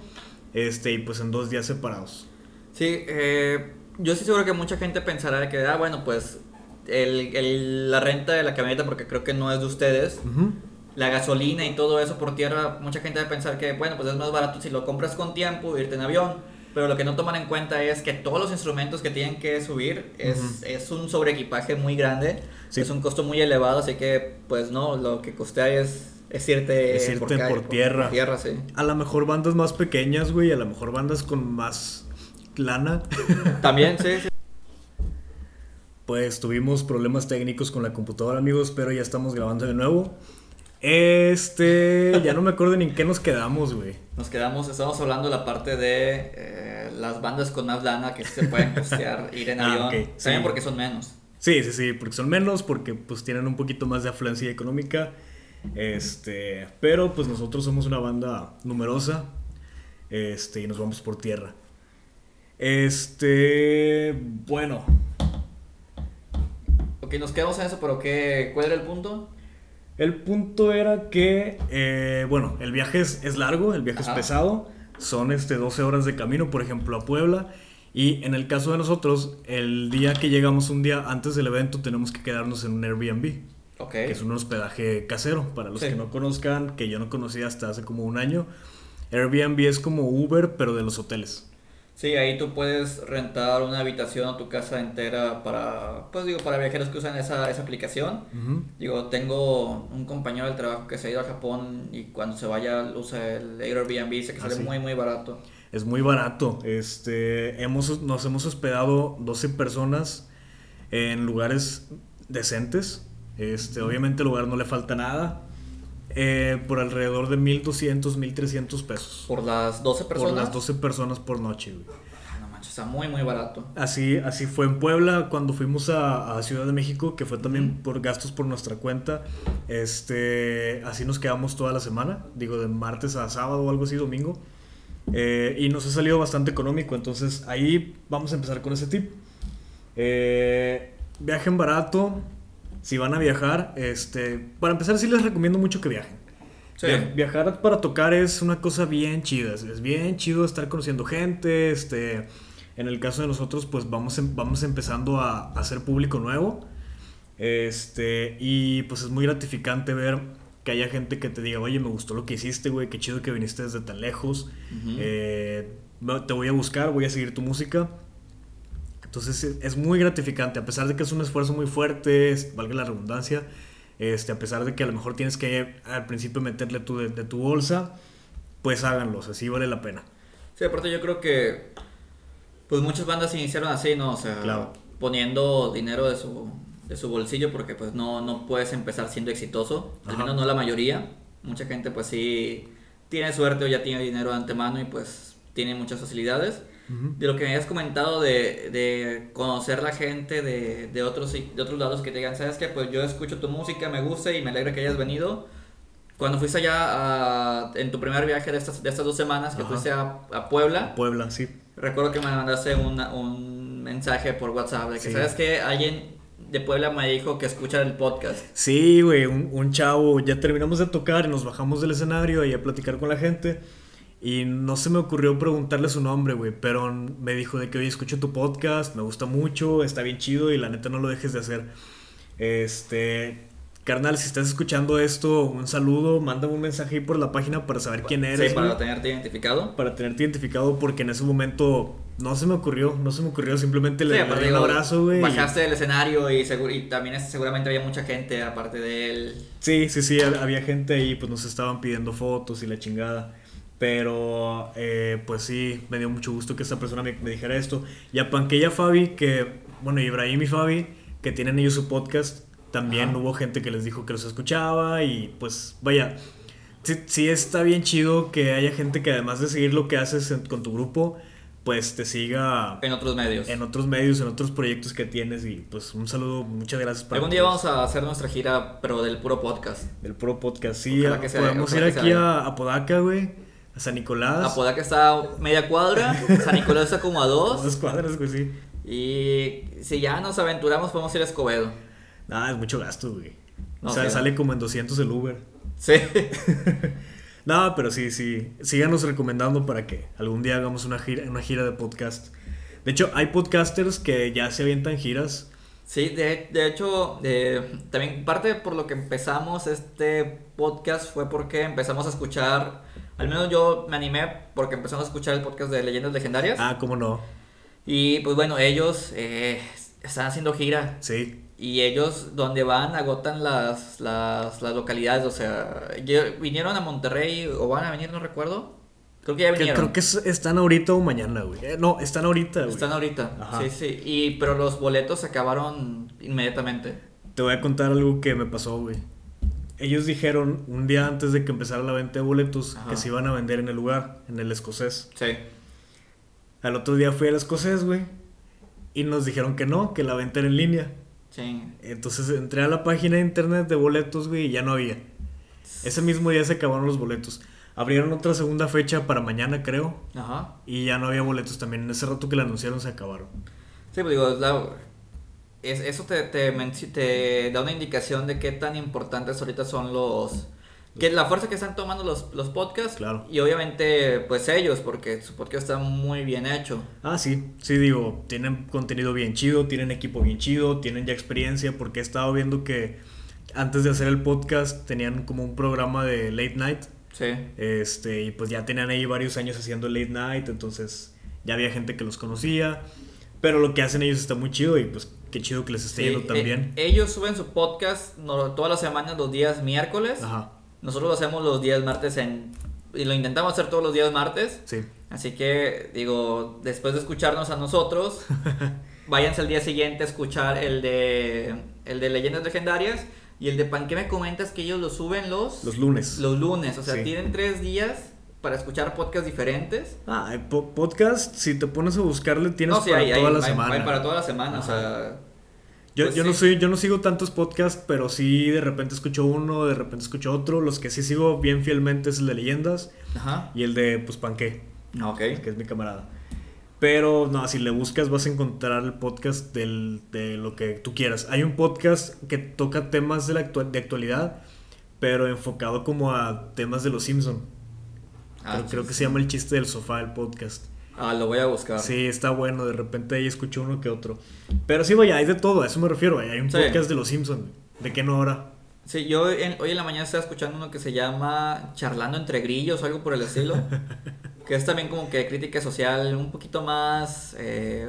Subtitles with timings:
[0.53, 2.27] este, y pues en dos días separados.
[2.73, 6.39] Sí, eh, yo estoy seguro que mucha gente pensará que, ah, bueno, pues
[6.87, 10.19] el, el- la renta de la camioneta, porque creo que no es de ustedes,
[10.97, 14.15] la gasolina y todo eso por tierra, mucha gente a pensar que, bueno, pues es
[14.15, 16.37] más barato si lo compras con tiempo, irte en avión.
[16.73, 19.61] Pero lo que no toman en cuenta es que todos los instrumentos que tienen que
[19.63, 20.47] subir es, Ujú.
[20.65, 22.81] es un sobreequipaje muy grande, Sí.
[22.81, 26.95] es un costo muy elevado, así que, pues no, lo que costea es, es irte,
[26.95, 28.03] Es irte calle, por tierra.
[28.05, 28.59] Por tierra, sí.
[28.75, 32.07] A lo mejor bandas más pequeñas, güey, a lo mejor bandas con más
[32.55, 33.03] lana.
[33.61, 34.27] También, sí, sí.
[36.07, 40.15] Pues tuvimos problemas técnicos con la computadora, amigos, pero ya estamos grabando de nuevo.
[40.81, 43.95] Este, ya no me acuerdo ni en qué nos quedamos, güey.
[44.15, 48.23] Nos quedamos, estamos hablando de la parte de eh, las bandas con más lana que
[48.23, 49.85] se pueden costear ir en Ah, avión.
[49.87, 50.43] ok, También sí.
[50.43, 51.13] porque son menos.
[51.39, 55.13] Sí, sí, sí, porque son menos, porque pues tienen un poquito más de afluencia económica.
[55.75, 59.25] Este, pero pues nosotros somos una banda numerosa.
[60.09, 61.53] Este, y nos vamos por tierra.
[62.59, 64.13] Este,
[64.45, 64.83] bueno,
[67.01, 69.29] Ok, nos quedamos en eso, pero ¿qué, ¿cuál era el punto?
[69.97, 74.11] El punto era que, eh, bueno, el viaje es, es largo, el viaje Ajá.
[74.11, 74.69] es pesado.
[74.97, 77.53] Son este 12 horas de camino, por ejemplo, a Puebla.
[77.93, 81.81] Y en el caso de nosotros, el día que llegamos un día antes del evento,
[81.81, 83.41] tenemos que quedarnos en un Airbnb.
[83.79, 83.91] Ok.
[83.91, 85.53] que es un hospedaje casero.
[85.53, 85.89] Para los Sí.
[85.89, 88.47] que no conozcan, que yo no conocía hasta hace como un año,
[89.11, 91.47] Airbnb es como Uber, pero de los hoteles.
[91.97, 96.59] Sí, ahí tú puedes rentar una habitación o tu casa entera para, pues digo, para
[96.59, 98.19] viajeros que usan esa, esa aplicación.
[98.77, 102.45] Digo, tengo un compañero del trabajo que se ha ido a Japón y cuando se
[102.45, 104.61] vaya usa el Airbnb, dice que Ah, sale sí.
[104.63, 105.39] muy, muy barato.
[105.71, 106.59] Es muy barato.
[106.63, 110.29] Este, hemos, nos hemos hospedado 12 personas
[110.91, 111.89] en lugares
[112.29, 113.07] decentes.
[113.39, 115.46] Este, obviamente el lugar no le falta nada.
[116.19, 119.25] Eh, por alrededor de 1200, 1300 pesos.
[119.27, 120.31] Por las 12 personas.
[120.31, 121.85] Por las 12 personas por noche, güey.
[122.31, 123.67] Ah, no manches, está muy, muy barato.
[123.75, 127.83] Así, así fue en Puebla cuando fuimos a, a Ciudad de México, que fue también
[127.83, 129.25] por gastos por nuestra cuenta.
[129.67, 133.95] Este, así nos quedamos toda la semana, digo de martes a sábado o algo así,
[133.95, 134.39] domingo.
[135.13, 139.11] Eh, y nos ha salido bastante económico, entonces ahí vamos a empezar con ese tip.
[139.95, 142.21] Eh, viajen barato,
[142.87, 146.15] si van a viajar, este, para empezar sí les recomiendo mucho que viajen.
[146.77, 146.87] Sí.
[147.17, 149.53] Viajar para tocar es una cosa bien chida.
[149.55, 151.69] Es, bien chido estar conociendo gente.
[151.71, 152.29] Este,
[152.77, 156.65] en el caso de nosotros, pues vamos, em- vamos empezando a, a hacer público nuevo.
[157.37, 160.21] Este, y pues es muy gratificante ver
[160.63, 163.21] que haya gente que te diga, oye, me gustó lo que hiciste, güey, qué chido
[163.21, 164.49] que viniste desde tan lejos.
[164.97, 165.73] Eh,
[166.25, 167.89] te voy a buscar, voy a seguir tu música.
[169.07, 172.75] Entonces es, muy gratificante, a pesar de que es un esfuerzo muy fuerte, es- valga
[172.75, 173.43] la redundancia,
[173.99, 177.09] este, a pesar de que a lo mejor tienes que al principio meterle tu, de,
[177.09, 177.95] de tu bolsa,
[178.61, 180.03] pues háganlos, así vale la pena.
[180.55, 181.71] Sí, aparte yo creo que
[182.67, 184.11] pues muchas bandas iniciaron así, ¿no?
[184.13, 184.73] O sea, Claro.
[184.99, 186.51] poniendo dinero de su,
[186.87, 190.23] de su bolsillo porque pues no, no puedes empezar siendo exitoso, al Ajá.
[190.23, 191.11] menos no la mayoría.
[191.43, 192.67] Mucha gente pues sí
[193.09, 196.61] tiene suerte o ya tiene dinero de antemano y pues tiene muchas facilidades.
[196.89, 201.61] De lo que me habías comentado de, de conocer la gente de, de, otros, de
[201.61, 202.69] otros lados que te digan, ¿sabes qué?
[202.69, 205.47] Pues yo escucho tu música, me gusta y me alegra que hayas venido.
[206.17, 209.91] Cuando fuiste allá en tu primer viaje de estas, de estas dos semanas, que fuiste
[209.91, 210.95] a, a, Puebla.
[210.95, 211.47] Puebla, sí.
[211.75, 215.59] Recuerdo que me mandaste una, un mensaje por WhatsApp de que, ¿sabes qué?
[215.59, 216.15] Alguien
[216.49, 218.45] de Puebla me dijo que escucha el podcast.
[218.53, 222.53] Sí, güey, un, un, chavo, ya terminamos de tocar y nos bajamos del escenario y
[222.53, 223.59] a platicar con la gente.
[224.19, 227.87] Y no se me ocurrió preguntarle su nombre, güey, pero me dijo de que, oye,
[227.87, 231.33] escucho tu podcast, me gusta mucho, está bien chido y la neta no lo dejes
[231.33, 231.65] de hacer.
[232.39, 233.47] Este,
[233.83, 237.79] carnal, si estás escuchando esto, un saludo, mándame un mensaje ahí por la página para
[237.79, 238.49] saber quién eres.
[238.49, 239.75] Sí, para tenerte identificado.
[239.75, 243.55] Para tenerte identificado porque en ese momento no se me ocurrió, no se me ocurrió,
[243.57, 245.21] simplemente le, di un abrazo, güey.
[245.21, 249.35] Bajaste del escenario y, y también seguramente había mucha gente aparte de él.
[249.59, 253.35] Sí, sí, sí, había gente ahí, pues nos estaban pidiendo fotos y la chingada.
[253.79, 257.83] Pero, eh, pues sí, me dio mucho gusto que esta persona me, dijera esto.
[258.11, 260.87] Y a Panqueya Fabi, que, bueno, Ibrahim y Fabi,
[261.21, 265.33] que tienen ellos su podcast, también hubo gente que les dijo que los escuchaba y
[265.39, 266.17] pues vaya,
[266.83, 270.33] sí, sí, está bien chido que haya gente que además de seguir lo que haces
[270.49, 271.17] con tu grupo,
[271.63, 273.47] pues te siga en otros medios.
[273.47, 277.17] En otros medios, en otros proyectos que tienes y pues un saludo, muchas gracias para
[277.17, 279.91] Algún día vamos a hacer nuestra gira, pero del puro podcast.
[280.01, 281.03] Del puro podcast, sí.
[281.35, 283.46] podemos ir aquí a Apodaca, güey
[283.77, 284.51] San Nicolás.
[284.51, 286.13] Apodaca está media cuadra.
[286.43, 287.63] San Nicolás está como a dos.
[287.63, 288.51] Dos cuadras, güey, sí.
[288.85, 291.71] Y si ya nos aventuramos, podemos ir a Escobedo.
[292.27, 293.33] Nada, es mucho gasto, güey.
[293.81, 295.37] o sea, sale como en 200 el Uber.
[295.77, 295.93] Sí.
[297.45, 298.53] no, pero sí, sí.
[298.61, 302.33] Síganos recomendando para que algún día hagamos una gira, una gira de podcast.
[302.85, 305.51] De hecho, hay podcasters que ya se avientan giras.
[305.85, 307.21] Sí, de, de hecho,
[307.91, 310.23] también parte por lo que empezamos este
[310.55, 312.83] podcast fue porque empezamos a escuchar
[313.17, 316.59] al menos yo me animé porque empezamos a escuchar el podcast de Leyendas Legendarias.
[316.59, 317.19] Ah, cómo no.
[317.85, 319.61] Y pues bueno, ellos eh,
[320.03, 320.97] están haciendo gira.
[320.99, 321.43] Sí.
[321.57, 325.25] Y ellos, donde van, agotan las, las, las localidades.
[325.25, 325.87] O sea,
[326.39, 328.77] vinieron a Monterrey o van a venir, no recuerdo.
[329.23, 329.75] Creo que ya vinieron.
[329.75, 331.59] Creo que están ahorita o mañana, güey.
[331.63, 332.73] Eh, no, están ahorita, güey.
[332.73, 333.59] Están ahorita.
[333.61, 334.01] Sí, sí.
[334.05, 336.99] Y, pero los boletos se acabaron inmediatamente.
[337.33, 338.97] Te voy a contar algo que me pasó, güey
[339.79, 343.27] ellos dijeron un día antes de que empezara la venta de boletos que se iban
[343.27, 345.09] a vender en el lugar, en el escocés.
[345.15, 345.37] Sí.
[346.63, 348.05] Al otro día fui al escocés, güey.
[348.93, 350.91] Y nos dijeron que no, que la venta era en línea.
[351.29, 351.63] Sí.
[351.83, 354.97] Entonces entré a la página de internet de boletos, güey, y ya no había.
[355.83, 357.41] Ese mismo día se acabaron los boletos.
[357.75, 359.95] Abrieron otra segunda fecha para mañana, creo.
[360.15, 360.55] Ajá.
[360.65, 361.83] Y ya no había boletos también.
[361.83, 363.27] En ese rato que la anunciaron se acabaron.
[363.91, 364.75] Sí, pues digo, la,
[365.69, 370.47] es, eso te, te, te, da una indicación de qué tan importantes ahorita son los...
[370.99, 372.97] Que la fuerza que están tomando los, los podcasts.
[372.97, 373.27] Claro.
[373.29, 376.81] Y obviamente, pues ellos, porque su podcast está muy bien hecho.
[377.03, 377.51] Ah, sí.
[377.61, 382.01] Sí, digo, tienen contenido bien chido, tienen equipo bien chido, tienen ya experiencia, porque he
[382.01, 382.97] estado viendo que
[383.53, 386.79] antes de hacer el podcast tenían como un programa de late night.
[387.13, 387.27] Sí.
[387.57, 391.95] Este, y pues ya tenían ahí varios años haciendo late night, entonces ya había gente
[391.95, 392.81] que los conocía.
[393.41, 396.05] Pero lo que hacen ellos está muy chido y pues Qué chido que les esté
[396.05, 396.73] yendo también.
[396.75, 398.15] Eh, ellos suben su podcast
[398.55, 400.23] todas las semanas, los días miércoles.
[400.23, 400.53] Ajá.
[400.81, 402.53] Nosotros lo hacemos los días martes en...
[402.95, 404.61] Y lo intentamos hacer todos los días martes.
[404.65, 404.83] Sí.
[405.11, 408.25] Así que, digo, después de escucharnos a nosotros,
[409.07, 411.53] váyanse al día siguiente a escuchar el de,
[411.85, 413.05] el de Leyendas Legendarias.
[413.39, 414.49] Y el de Pan, ¿qué me comentas?
[414.49, 415.63] Que ellos lo suben los...
[415.63, 416.17] Los lunes.
[416.17, 419.97] Los lunes, o sea, tienen tres días para escuchar podcasts diferentes.
[420.07, 423.85] Ah, podcast, si te pones a buscarle, tienes para, toda la semana.
[423.85, 424.59] para toda la semana.
[424.59, 425.26] o sea.
[425.97, 429.25] Yo, pues yo no soy, yo no sigo tantos podcasts, pero sí de repente escucho
[429.25, 430.61] uno, de repente escucho otro.
[430.61, 433.49] Los que sí sigo bien fielmente es el de leyendas Ajá.
[433.55, 434.61] y el de pues Panqué.
[435.03, 435.17] Ok.
[435.17, 436.07] Que es mi camarada.
[436.77, 440.93] Pero no, si le buscas vas a encontrar el podcast del, de lo que tú
[440.93, 441.25] quieras.
[441.31, 444.43] Hay un podcast que toca temas de, la de actualidad,
[444.99, 447.39] pero enfocado como a temas de los Simpsons.
[448.43, 450.67] Ah, creo, que se llama El chiste del sofá, el podcast.
[450.97, 451.79] Ah, lo voy a buscar.
[451.79, 452.65] Sí, está bueno.
[452.65, 454.17] De repente ahí escucho uno que otro.
[454.65, 455.61] Pero sí, vaya, hay de todo.
[455.61, 456.19] A eso me refiero.
[456.19, 457.45] Hay un podcast de Los Simpsons.
[457.79, 458.51] ¿De qué no hora?
[458.85, 462.81] Sí, yo hoy en la mañana estaba escuchando uno que se llama Charlando entre grillos
[462.81, 463.55] o algo por el estilo.
[464.47, 467.85] que es también como que crítica social un poquito más, eh,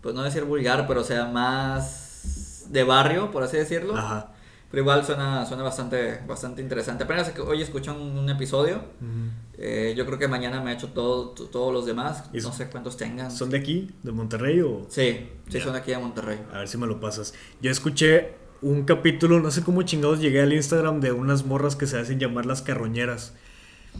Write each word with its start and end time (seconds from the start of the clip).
pues 0.00 0.14
no 0.14 0.22
decir 0.22 0.44
vulgar, 0.44 0.86
pero 0.88 1.02
o 1.02 1.04
sea, 1.04 1.26
más 1.26 2.66
de 2.68 2.82
barrio, 2.82 3.30
por 3.30 3.44
así 3.44 3.56
decirlo. 3.56 3.96
Ajá. 3.96 4.32
Pero 4.70 4.82
igual 4.82 5.04
suena, 5.04 5.44
suena 5.46 5.64
bastante, 5.64 6.20
bastante 6.28 6.62
interesante. 6.62 7.02
Apenas 7.02 7.32
hoy 7.40 7.60
escuché 7.60 7.90
un, 7.90 8.28
episodio. 8.30 8.80
Eh, 9.58 9.94
yo 9.96 10.06
creo 10.06 10.18
que 10.18 10.28
mañana 10.28 10.60
me 10.60 10.70
ha 10.70 10.74
hecho 10.74 10.88
todo, 10.88 11.30
todos 11.30 11.72
los 11.72 11.86
demás. 11.86 12.30
No 12.32 12.52
sé 12.52 12.68
cuántos 12.70 12.96
tengan. 12.96 13.30
¿Son 13.32 13.50
de 13.50 13.58
aquí? 13.58 13.90
¿De 14.02 14.12
Monterrey 14.12 14.60
o...? 14.60 14.86
Sí, 14.88 15.28
sí, 15.48 15.60
son 15.60 15.72
de 15.72 15.80
aquí 15.80 15.90
de 15.90 15.98
Monterrey. 15.98 16.38
A 16.52 16.58
ver 16.58 16.68
si 16.68 16.78
me 16.78 16.86
lo 16.86 17.00
pasas. 17.00 17.34
Yo 17.60 17.70
escuché 17.70 18.34
un 18.62 18.84
capítulo, 18.84 19.40
no 19.40 19.50
sé 19.50 19.62
cómo 19.62 19.82
chingados 19.82 20.20
llegué 20.20 20.40
al 20.40 20.52
Instagram 20.52 21.00
de 21.00 21.12
unas 21.12 21.44
morras 21.44 21.74
que 21.74 21.86
se 21.86 21.98
hacen 21.98 22.20
llamar 22.20 22.46
las 22.46 22.62
carroñeras. 22.62 23.34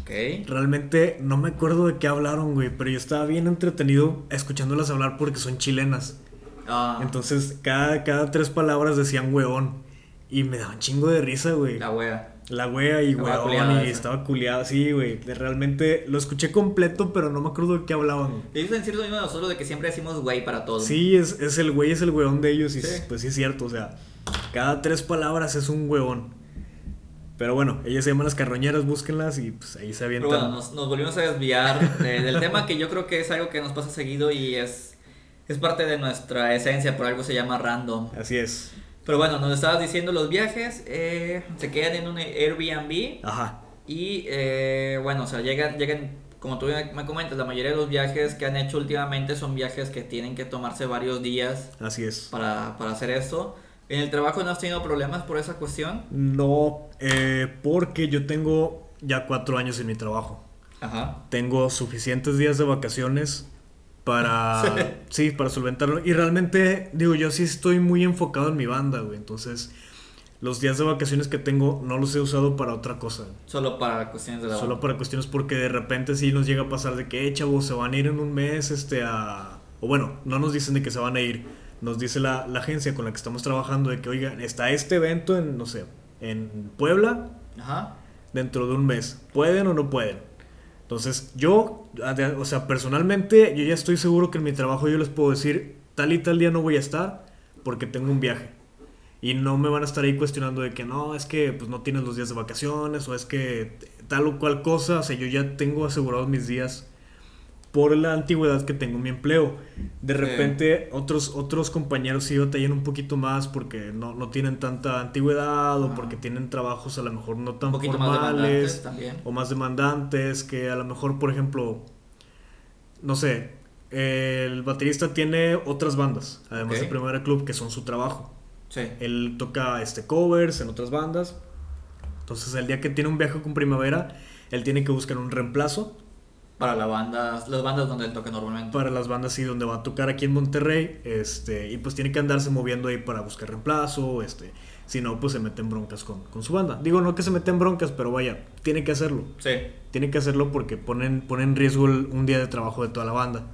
Ok. 0.03 0.11
Realmente 0.47 1.19
no 1.21 1.37
me 1.37 1.49
acuerdo 1.49 1.89
de 1.89 1.99
qué 1.99 2.07
hablaron, 2.07 2.55
güey, 2.55 2.71
pero 2.71 2.91
yo 2.91 2.97
estaba 2.97 3.27
bien 3.27 3.49
entretenido 3.49 4.23
escuchándolas 4.31 4.91
hablar 4.91 5.17
porque 5.17 5.41
son 5.41 5.59
chilenas. 5.59 6.21
Ah, 6.69 7.01
Entonces, 7.03 7.59
cada, 7.61 8.05
cada 8.05 8.31
tres 8.31 8.51
palabras 8.51 8.97
decían 8.97 9.35
weón. 9.35 9.90
Y 10.31 10.45
me 10.45 10.59
daba 10.59 10.75
un 10.75 10.79
chingo 10.79 11.09
de 11.09 11.21
risa, 11.21 11.53
güey. 11.53 11.79
la 11.79 11.91
wea. 11.91 12.37
La 12.49 12.67
wea 12.67 13.01
y 13.03 13.15
weón 13.15 13.85
y 13.87 13.91
estaba 13.91 14.25
culiada, 14.25 14.65
sí, 14.65 14.91
güey. 14.93 15.21
Realmente 15.21 16.05
lo 16.09 16.19
escuché 16.19 16.51
completo, 16.51 17.13
pero 17.13 17.31
no 17.31 17.41
me 17.41 17.49
acuerdo 17.49 17.79
de 17.79 17.85
qué 17.85 17.95
hablaban. 17.95 18.43
Ellos 18.55 18.71
decir 18.71 18.95
lo 18.97 19.03
mismo 19.03 19.17
de 19.17 19.23
nosotros 19.23 19.49
de 19.49 19.57
que 19.57 19.65
siempre 19.65 19.89
decimos 19.91 20.21
güey 20.21 20.45
para 20.45 20.65
todo. 20.65 20.81
Sí, 20.81 21.15
es, 21.17 21.39
es 21.41 21.59
el 21.59 21.71
güey, 21.71 21.93
es 21.93 22.03
el 22.03 22.11
weón 22.11 22.41
de 22.41 22.51
ellos 22.51 22.75
y 22.75 22.83
Sí. 22.83 23.03
pues 23.09 23.21
sí 23.21 23.29
es 23.29 23.35
cierto, 23.35 23.67
o 23.67 23.71
sea, 23.71 23.97
cada 24.53 24.83
tres 24.83 25.03
palabras 25.03 25.55
es 25.55 25.69
un 25.69 25.89
weón. 25.89 26.35
Pero 27.39 27.55
bueno, 27.55 27.81
ellas 27.87 28.05
se 28.05 28.11
llaman 28.11 28.25
las 28.27 28.35
carroñeras, 28.35 28.85
búsquenlas 28.85 29.39
y 29.39 29.53
pues 29.53 29.77
ahí 29.77 29.93
se 29.95 30.05
Pero 30.07 30.07
avientan. 30.07 30.31
bueno, 30.31 30.49
nos, 30.57 30.73
nos 30.75 30.89
volvimos 30.89 31.17
a 31.17 31.21
desviar 31.23 31.99
de- 31.99 32.21
del 32.21 32.39
tema 32.41 32.67
que 32.67 32.77
yo 32.77 32.89
creo 32.91 33.07
que 33.07 33.21
es 33.21 33.31
algo 33.31 33.49
que 33.49 33.61
nos 33.61 33.73
pasa 33.73 33.89
seguido 33.91 34.31
y 34.31 34.57
es, 34.57 34.95
es 35.49 35.57
parte 35.59 35.87
de 35.87 35.99
nuestra 35.99 36.55
esencia, 36.55 36.97
por 36.97 37.07
algo 37.07 37.23
se 37.23 37.33
llama 37.33 37.59
random. 37.59 38.11
Así 38.19 38.37
es. 38.37 38.73
Pero 39.05 39.19
bueno, 39.19 39.39
nos 39.39 39.53
estabas 39.53 39.81
diciendo 39.81 40.13
los 40.13 40.29
viajes, 40.29 40.85
eh, 40.87 41.43
se 41.57 41.71
quedan 41.71 41.97
en 41.97 42.09
un 42.09 42.19
Airbnb 42.19 43.25
Ajá. 43.25 43.61
y 43.87 44.25
eh, 44.29 44.99
bueno, 45.03 45.25
o 45.25 45.27
sea, 45.27 45.41
llegan, 45.41 45.79
llegan, 45.79 46.13
como 46.39 46.59
tú 46.59 46.67
me 46.95 47.07
comentas, 47.07 47.37
la 47.39 47.45
mayoría 47.45 47.71
de 47.71 47.77
los 47.77 47.89
viajes 47.89 48.35
que 48.35 48.47
han 48.47 48.57
hecho 48.57 48.77
últimamente 48.79 49.37
son 49.37 49.55
viajes 49.55 49.91
que 49.91 50.03
tienen 50.03 50.35
que 50.35 50.45
tomarse 50.45 50.87
varios 50.87 51.23
días 51.23 51.71
Así 51.81 52.05
es. 52.05 52.29
para, 52.31 52.77
para 52.79 52.93
hacer 52.93 53.11
esto. 53.11 53.57
¿En 53.89 54.01
el 54.01 54.11
trabajo 54.11 54.43
no 54.45 54.51
has 54.51 54.59
tenido 54.61 54.83
problemas 54.83 55.23
por 55.25 55.37
esa 55.39 55.55
cuestión? 55.55 56.05
No, 56.11 56.89
eh, 57.01 57.53
porque 57.63 58.09
yo 58.09 58.27
tengo 58.27 58.89
ya 59.01 59.27
cuatro 59.27 59.59
años 59.59 59.81
en 59.81 59.89
mi 59.89 59.97
trabajo. 59.97 60.45
Ajá. 60.81 61.25
Tengo 61.29 61.69
suficientes 61.71 62.39
días 62.39 62.57
de 62.59 62.65
vacaciones 62.65 63.49
para, 64.05 64.63
sí, 65.09 65.31
para 65.31 65.51
solventarlo. 65.51 66.05
Y 66.05 66.13
realmente, 66.13 66.91
digo, 66.93 67.15
yo 67.15 67.31
sí 67.31 67.45
estoy 67.45 67.81
muy 67.81 68.05
enfocado 68.05 68.49
en 68.49 68.57
mi 68.57 68.67
banda, 68.67 69.01
güey. 69.01 69.17
Entonces, 69.17 69.73
los 70.41 70.61
días 70.61 70.79
de 70.79 70.85
vacaciones 70.85 71.29
que 71.29 71.39
tengo 71.39 71.83
no 71.85 71.99
los 71.99 72.15
he 72.15 72.21
usado 72.21 72.57
para 72.57 72.75
otra 72.75 72.99
cosa. 72.99 73.27
Solo 73.47 73.79
para 73.79 74.11
cuestiones 74.11 74.43
de 74.43 74.49
la 74.49 74.57
Solo 74.57 74.81
para 74.81 74.97
cuestiones 74.97 75.27
porque 75.27 75.55
de 75.55 75.69
repente 75.69 76.17
sí 76.17 76.33
nos 76.33 76.47
llega 76.47 76.63
a 76.63 76.69
pasar 76.69 76.97
de 76.97 77.09
que, 77.09 77.29
eh, 77.29 77.33
chavos, 77.33 77.67
se 77.67 77.75
van 77.75 77.93
a 77.93 77.97
ir 77.97 78.07
en 78.07 78.19
un 78.19 78.33
mes, 78.33 78.71
este, 78.71 79.03
a... 79.03 79.59
O 79.81 79.87
bueno, 79.87 80.21
no 80.25 80.39
nos 80.39 80.53
dicen 80.53 80.75
de 80.75 80.83
que 80.83 80.91
se 80.91 80.99
van 80.99 81.17
a 81.17 81.21
ir. 81.21 81.47
Nos 81.81 81.99
dice 81.99 82.21
la, 82.21 82.47
la 82.47 82.61
agencia 82.61 82.95
con 82.95 83.07
la 83.07 83.11
que 83.11 83.17
estamos 83.17 83.43
trabajando 83.43 83.91
de 83.91 84.01
que, 84.01 84.09
oigan, 84.09 84.41
está 84.41 84.71
este 84.71 84.97
evento 84.97 85.37
en, 85.37 85.57
no 85.57 85.67
sé, 85.67 85.87
en 86.21 86.71
Puebla 86.77 87.31
Ajá. 87.59 87.97
dentro 88.33 88.67
de 88.67 88.75
un 88.75 88.87
mes. 88.87 89.23
¿Pueden 89.33 89.67
o 89.67 89.75
no 89.75 89.89
pueden? 89.89 90.30
Entonces, 90.91 91.33
yo, 91.37 91.89
o 92.37 92.45
sea, 92.45 92.67
personalmente, 92.67 93.55
yo 93.57 93.63
ya 93.63 93.75
estoy 93.75 93.97
seguro 93.97 94.33
que 94.33 94.39
en 94.39 94.45
mi 94.45 94.51
trabajo 94.51 94.89
yo 94.89 94.99
les 94.99 95.09
puedo 95.09 95.31
decir, 95.31 95.77
tal 95.95 96.13
y 96.13 96.19
tal 96.19 96.41
día 96.41 96.51
no 96.51 96.63
voy 96.63 96.75
a 96.75 96.81
estar 96.81 97.27
porque 97.63 97.87
tengo 97.87 98.11
un 98.11 98.19
viaje. 98.19 98.51
Y 99.23 99.35
no 99.35 99.57
me 99.57 99.69
van 99.69 99.83
a 99.83 99.85
estar 99.85 100.03
ahí 100.03 100.17
cuestionando 100.17 100.63
de 100.63 100.73
que 100.73 100.85
no, 100.85 101.15
es 101.15 101.27
que 101.27 101.53
pues 101.53 101.71
no 101.71 101.83
tienes 101.83 102.03
los 102.03 102.17
días 102.17 102.29
de 102.31 102.35
vacaciones 102.35 103.07
o 103.07 103.15
es 103.15 103.25
que 103.25 103.79
tal 104.09 104.27
o 104.27 104.41
cual 104.41 104.63
cosa. 104.63 104.99
O 104.99 105.03
sea, 105.05 105.15
yo 105.15 105.29
ya 105.29 105.57
tengo 105.57 105.87
asegurados 105.87 106.29
mis 106.29 106.49
días 106.49 106.91
por 107.73 107.97
la 107.97 108.13
antigüedad 108.15 108.65
que 108.65 108.75
tengo 108.75 108.97
en 108.97 109.03
mi 109.05 109.09
empleo. 109.11 109.57
De 110.03 110.15
Sí. 110.15 110.21
repente 110.21 110.89
otros, 110.93 111.31
otros 111.37 111.71
compañeros 111.71 112.25
sí 112.25 112.37
batallan 112.37 112.73
un 112.73 112.83
poquito 112.83 113.17
más 113.17 113.47
porque 113.47 113.93
no, 113.93 114.13
no 114.15 114.29
tienen 114.31 114.59
tanta 114.59 115.01
antigüedad 115.01 115.81
o 115.81 115.95
porque 115.95 116.17
tienen 116.17 116.51
trabajos 116.51 116.99
a 116.99 117.03
lo 117.03 117.13
mejor 117.13 117.37
no 117.37 117.55
tan 117.55 117.73
Un 117.73 117.81
más 117.81 117.87
formales 117.87 118.83
también. 118.83 119.17
o 119.25 119.31
más 119.31 119.51
demandantes 119.51 120.43
que 120.43 120.69
a 120.69 120.75
lo 120.75 120.85
mejor, 120.85 121.19
por 121.21 121.31
ejemplo, 121.31 121.85
no 123.03 123.15
sé, 123.15 123.53
el 123.91 124.63
baterista 124.63 125.15
tiene 125.15 125.55
otras 125.57 125.97
bandas, 125.97 126.43
además 126.51 126.77
Ok. 126.77 126.83
de 126.83 126.89
Primera 126.89 127.23
Club, 127.23 127.45
que 127.45 127.53
son 127.53 127.71
su 127.71 127.83
trabajo. 127.83 128.35
Sí. 128.69 128.83
Él 129.01 129.37
toca 129.39 129.83
este 129.83 130.07
covers 130.07 130.61
en 130.61 130.69
otras 130.69 130.91
bandas. 130.91 131.37
Entonces, 132.21 132.55
el 132.55 132.67
día 132.69 132.81
que 132.81 132.89
tiene 132.91 133.11
un 133.11 133.19
viaje 133.19 133.41
con 133.43 133.53
Primavera, 133.55 134.17
él 134.53 134.63
tiene 134.63 134.85
que 134.85 134.93
buscar 134.93 135.19
un 135.19 135.31
reemplazo 135.33 135.97
Para 136.61 136.77
la 136.77 136.87
banda, 136.87 137.43
las 137.49 137.63
bandas 137.63 137.89
donde 137.89 138.05
él 138.05 138.13
toca 138.13 138.31
normalmente. 138.31 138.73
para 138.73 138.91
las 138.91 139.09
bandas 139.09 139.37
y 139.39 139.43
donde 139.43 139.65
va 139.65 139.77
a 139.77 139.83
tocar 139.83 140.09
aquí 140.09 140.27
en 140.27 140.33
Monterrey, 140.35 141.01
este, 141.05 141.71
y 141.73 141.79
pues 141.79 141.95
tiene 141.97 142.13
que 142.13 142.19
andarse 142.21 142.51
moviendo 142.51 142.89
ahí 142.89 142.99
para 142.99 143.23
buscar 143.23 143.49
reemplazo, 143.49 144.23
este, 144.23 144.53
si 144.87 145.01
no, 145.01 145.19
pues 145.19 145.33
se 145.33 145.39
mete 145.41 145.63
en 145.63 145.71
broncas 145.71 146.05
con, 146.05 146.23
con 146.25 146.43
su 146.43 146.53
banda. 146.53 146.79
Digo, 146.83 147.01
no 147.01 147.15
que 147.15 147.23
se 147.23 147.31
mete 147.31 147.51
en 147.51 147.59
broncas, 147.59 147.91
pero 147.93 148.13
vaya, 148.13 148.45
tiene 148.63 148.85
que 148.85 148.93
hacerlo. 148.93 149.25
Sí. 149.39 149.51
Tiene 149.91 150.11
que 150.11 150.19
hacerlo 150.19 150.53
porque 150.53 150.77
ponen, 150.77 151.23
ponen 151.23 151.51
en 151.51 151.57
riesgo 151.57 151.87
el- 151.87 152.07
un 152.13 152.27
día 152.27 152.39
de 152.39 152.47
trabajo 152.47 152.83
de 152.83 152.89
toda 152.91 153.07
la 153.07 153.13
banda. 153.13 153.47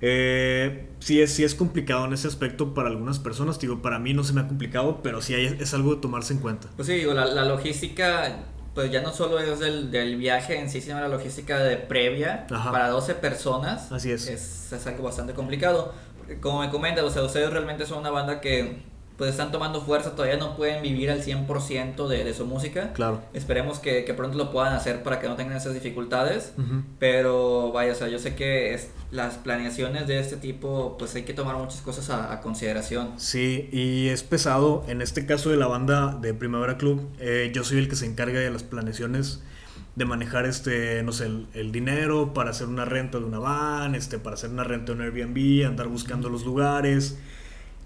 Eh, 0.00 0.88
sí, 1.00 1.20
es, 1.20 1.32
sí 1.32 1.42
es 1.44 1.54
complicado 1.54 2.04
en 2.04 2.12
ese 2.12 2.28
aspecto 2.28 2.72
para 2.74 2.88
algunas 2.88 3.18
personas, 3.18 3.58
digo, 3.58 3.82
para 3.82 3.98
mí 3.98 4.14
no 4.14 4.22
se 4.22 4.32
me 4.32 4.40
ha 4.40 4.46
complicado, 4.48 5.00
pero 5.02 5.20
sí 5.22 5.34
hay- 5.34 5.56
es 5.58 5.74
algo 5.74 5.94
de 5.94 6.00
tomarse 6.00 6.32
en 6.34 6.38
cuenta. 6.40 6.68
Pues 6.76 6.86
sí, 6.86 6.94
digo, 6.94 7.14
la, 7.14 7.24
la 7.26 7.44
logística, 7.44 8.44
pues 8.74 8.90
ya 8.90 9.02
no 9.02 9.12
solo 9.12 9.38
es 9.38 9.58
del, 9.58 9.90
del 9.90 10.16
viaje 10.16 10.58
en 10.58 10.70
sí, 10.70 10.80
sino 10.80 11.00
la 11.00 11.08
logística 11.08 11.58
de 11.58 11.76
previa 11.76 12.46
Ajá. 12.50 12.70
para 12.70 12.88
12 12.88 13.14
personas. 13.16 13.90
Así 13.92 14.10
es. 14.12 14.28
es. 14.28 14.72
es 14.72 14.86
algo 14.86 15.02
bastante 15.04 15.34
complicado. 15.34 15.92
Como 16.40 16.60
me 16.60 16.70
comentas, 16.70 17.04
o 17.04 17.10
sea, 17.10 17.22
ustedes 17.22 17.50
realmente 17.50 17.86
son 17.86 17.98
una 17.98 18.10
banda 18.10 18.40
que 18.40 18.82
pues 19.18 19.32
están 19.32 19.50
tomando 19.52 19.80
fuerza, 19.82 20.12
todavía 20.14 20.36
no 20.38 20.56
pueden 20.56 20.80
vivir 20.80 21.10
al 21.10 21.22
100% 21.22 22.06
de, 22.06 22.22
de 22.24 22.32
su 22.34 22.46
música. 22.46 22.92
Claro. 22.94 23.20
Esperemos 23.34 23.80
que, 23.80 24.04
que 24.04 24.14
pronto 24.14 24.38
lo 24.38 24.50
puedan 24.52 24.72
hacer 24.72 25.02
para 25.02 25.18
que 25.20 25.26
no 25.28 25.34
tengan 25.34 25.56
esas 25.56 25.74
dificultades. 25.74 26.52
Pero 26.98 27.72
vaya, 27.72 27.92
o 27.92 27.94
sea, 27.94 28.08
yo 28.08 28.18
sé 28.18 28.34
que 28.34 28.74
es- 28.74 28.90
las 29.10 29.34
planeaciones 29.36 30.06
de 30.06 30.20
este 30.20 30.36
tipo, 30.36 30.96
pues 30.98 31.14
hay 31.14 31.22
que 31.22 31.32
tomar 31.34 31.56
muchas 31.56 31.80
cosas 31.80 32.10
a, 32.10 32.32
a 32.32 32.40
consideración. 32.40 33.12
Sí, 33.16 33.68
y 33.72 34.08
es 34.08 34.22
pesado. 34.22 34.84
En 34.86 35.00
este 35.02 35.26
caso 35.26 35.50
de 35.50 35.56
la 35.56 35.66
banda 35.66 36.16
de 36.20 36.34
Primavera 36.34 36.76
Club, 36.78 37.08
eh, 37.18 37.50
yo 37.54 37.64
soy 37.64 37.78
el 37.78 37.88
que 37.88 37.96
se 37.96 38.06
encarga 38.06 38.38
de 38.38 38.50
las 38.50 38.62
planeaciones, 38.62 39.42
de 39.96 40.04
manejar 40.04 40.46
este, 40.46 41.02
no 41.02 41.10
sé, 41.12 41.26
el, 41.26 41.46
el 41.54 41.72
dinero 41.72 42.34
para 42.34 42.50
hacer 42.50 42.66
una 42.68 42.84
renta 42.84 43.18
de 43.18 43.24
una 43.24 43.38
van, 43.38 43.94
este, 43.94 44.18
para 44.18 44.34
hacer 44.34 44.50
una 44.50 44.62
renta 44.62 44.92
de 44.92 44.98
un 44.98 45.04
Airbnb, 45.04 45.66
andar 45.66 45.88
buscando 45.88 46.28
los 46.28 46.44
lugares. 46.44 47.18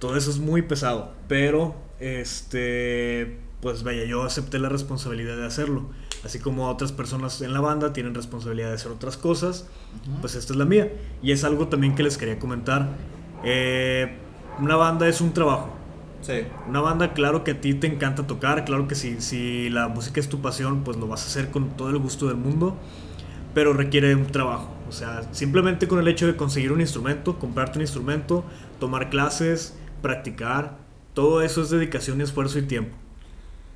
Todo 0.03 0.17
eso 0.17 0.33
es 0.33 0.39
muy 0.39 0.63
pesado. 0.63 1.13
Pero, 1.29 1.77
este, 2.01 3.39
pues 3.61 3.85
vaya, 3.85 4.05
yo 4.05 4.25
acepté 4.25 4.59
la 4.59 4.69
responsabilidad 4.69 5.37
de 5.37 5.47
hacerlo. 5.47 5.91
Así 6.25 6.41
como 6.41 6.69
otras 6.69 6.91
personas 6.91 7.41
en 7.41 7.53
la 7.53 7.61
banda 7.61 7.93
tienen 7.93 8.13
responsabilidad 8.13 8.71
de 8.71 8.75
hacer 8.75 8.91
otras 8.91 9.17
cosas, 9.17 9.69
pues 10.21 10.35
esta 10.35 10.55
es 10.55 10.59
la 10.59 10.65
mía. 10.65 10.93
Y 11.23 11.31
es 11.31 11.45
algo 11.45 11.69
también 11.69 11.95
que 11.95 12.03
les 12.03 12.19
quería 12.19 12.41
comentar. 12.41 12.89
Eh, 13.45 14.17
una 14.59 14.75
banda 14.75 15.07
es 15.07 15.21
un 15.21 15.33
trabajo. 15.33 15.71
Sí. 16.21 16.47
Una 16.69 16.81
banda, 16.81 17.13
claro 17.13 17.45
que 17.45 17.53
a 17.53 17.61
ti 17.61 17.73
te 17.75 17.87
encanta 17.87 18.27
tocar, 18.27 18.65
claro 18.65 18.89
que 18.89 18.97
si, 18.97 19.21
si 19.21 19.71
la 19.71 19.87
música 19.87 20.19
es 20.19 20.29
tu 20.29 20.43
pasión, 20.43 20.83
pues 20.83 20.97
lo 20.97 21.07
vas 21.07 21.23
a 21.23 21.27
hacer 21.27 21.53
con 21.53 21.77
todo 21.77 21.91
el 21.91 21.99
gusto 21.99 22.27
del 22.27 22.39
mundo, 22.39 22.77
pero 23.55 23.73
requiere 23.73 24.17
un 24.17 24.27
trabajo. 24.27 24.69
O 24.89 24.93
sea, 24.93 25.33
simplemente 25.33 25.87
con 25.87 26.01
el 26.01 26.09
hecho 26.09 26.27
de 26.27 26.35
conseguir 26.35 26.73
un 26.73 26.81
instrumento, 26.81 27.39
comprarte 27.39 27.79
un 27.79 27.83
instrumento, 27.83 28.45
tomar 28.81 29.09
clases, 29.09 29.77
practicar, 30.03 30.79
todo 31.15 31.43
eso 31.43 31.63
es 31.63 31.71
dedicación, 31.71 32.21
esfuerzo 32.21 32.59
y 32.59 32.63
tiempo. 32.63 32.97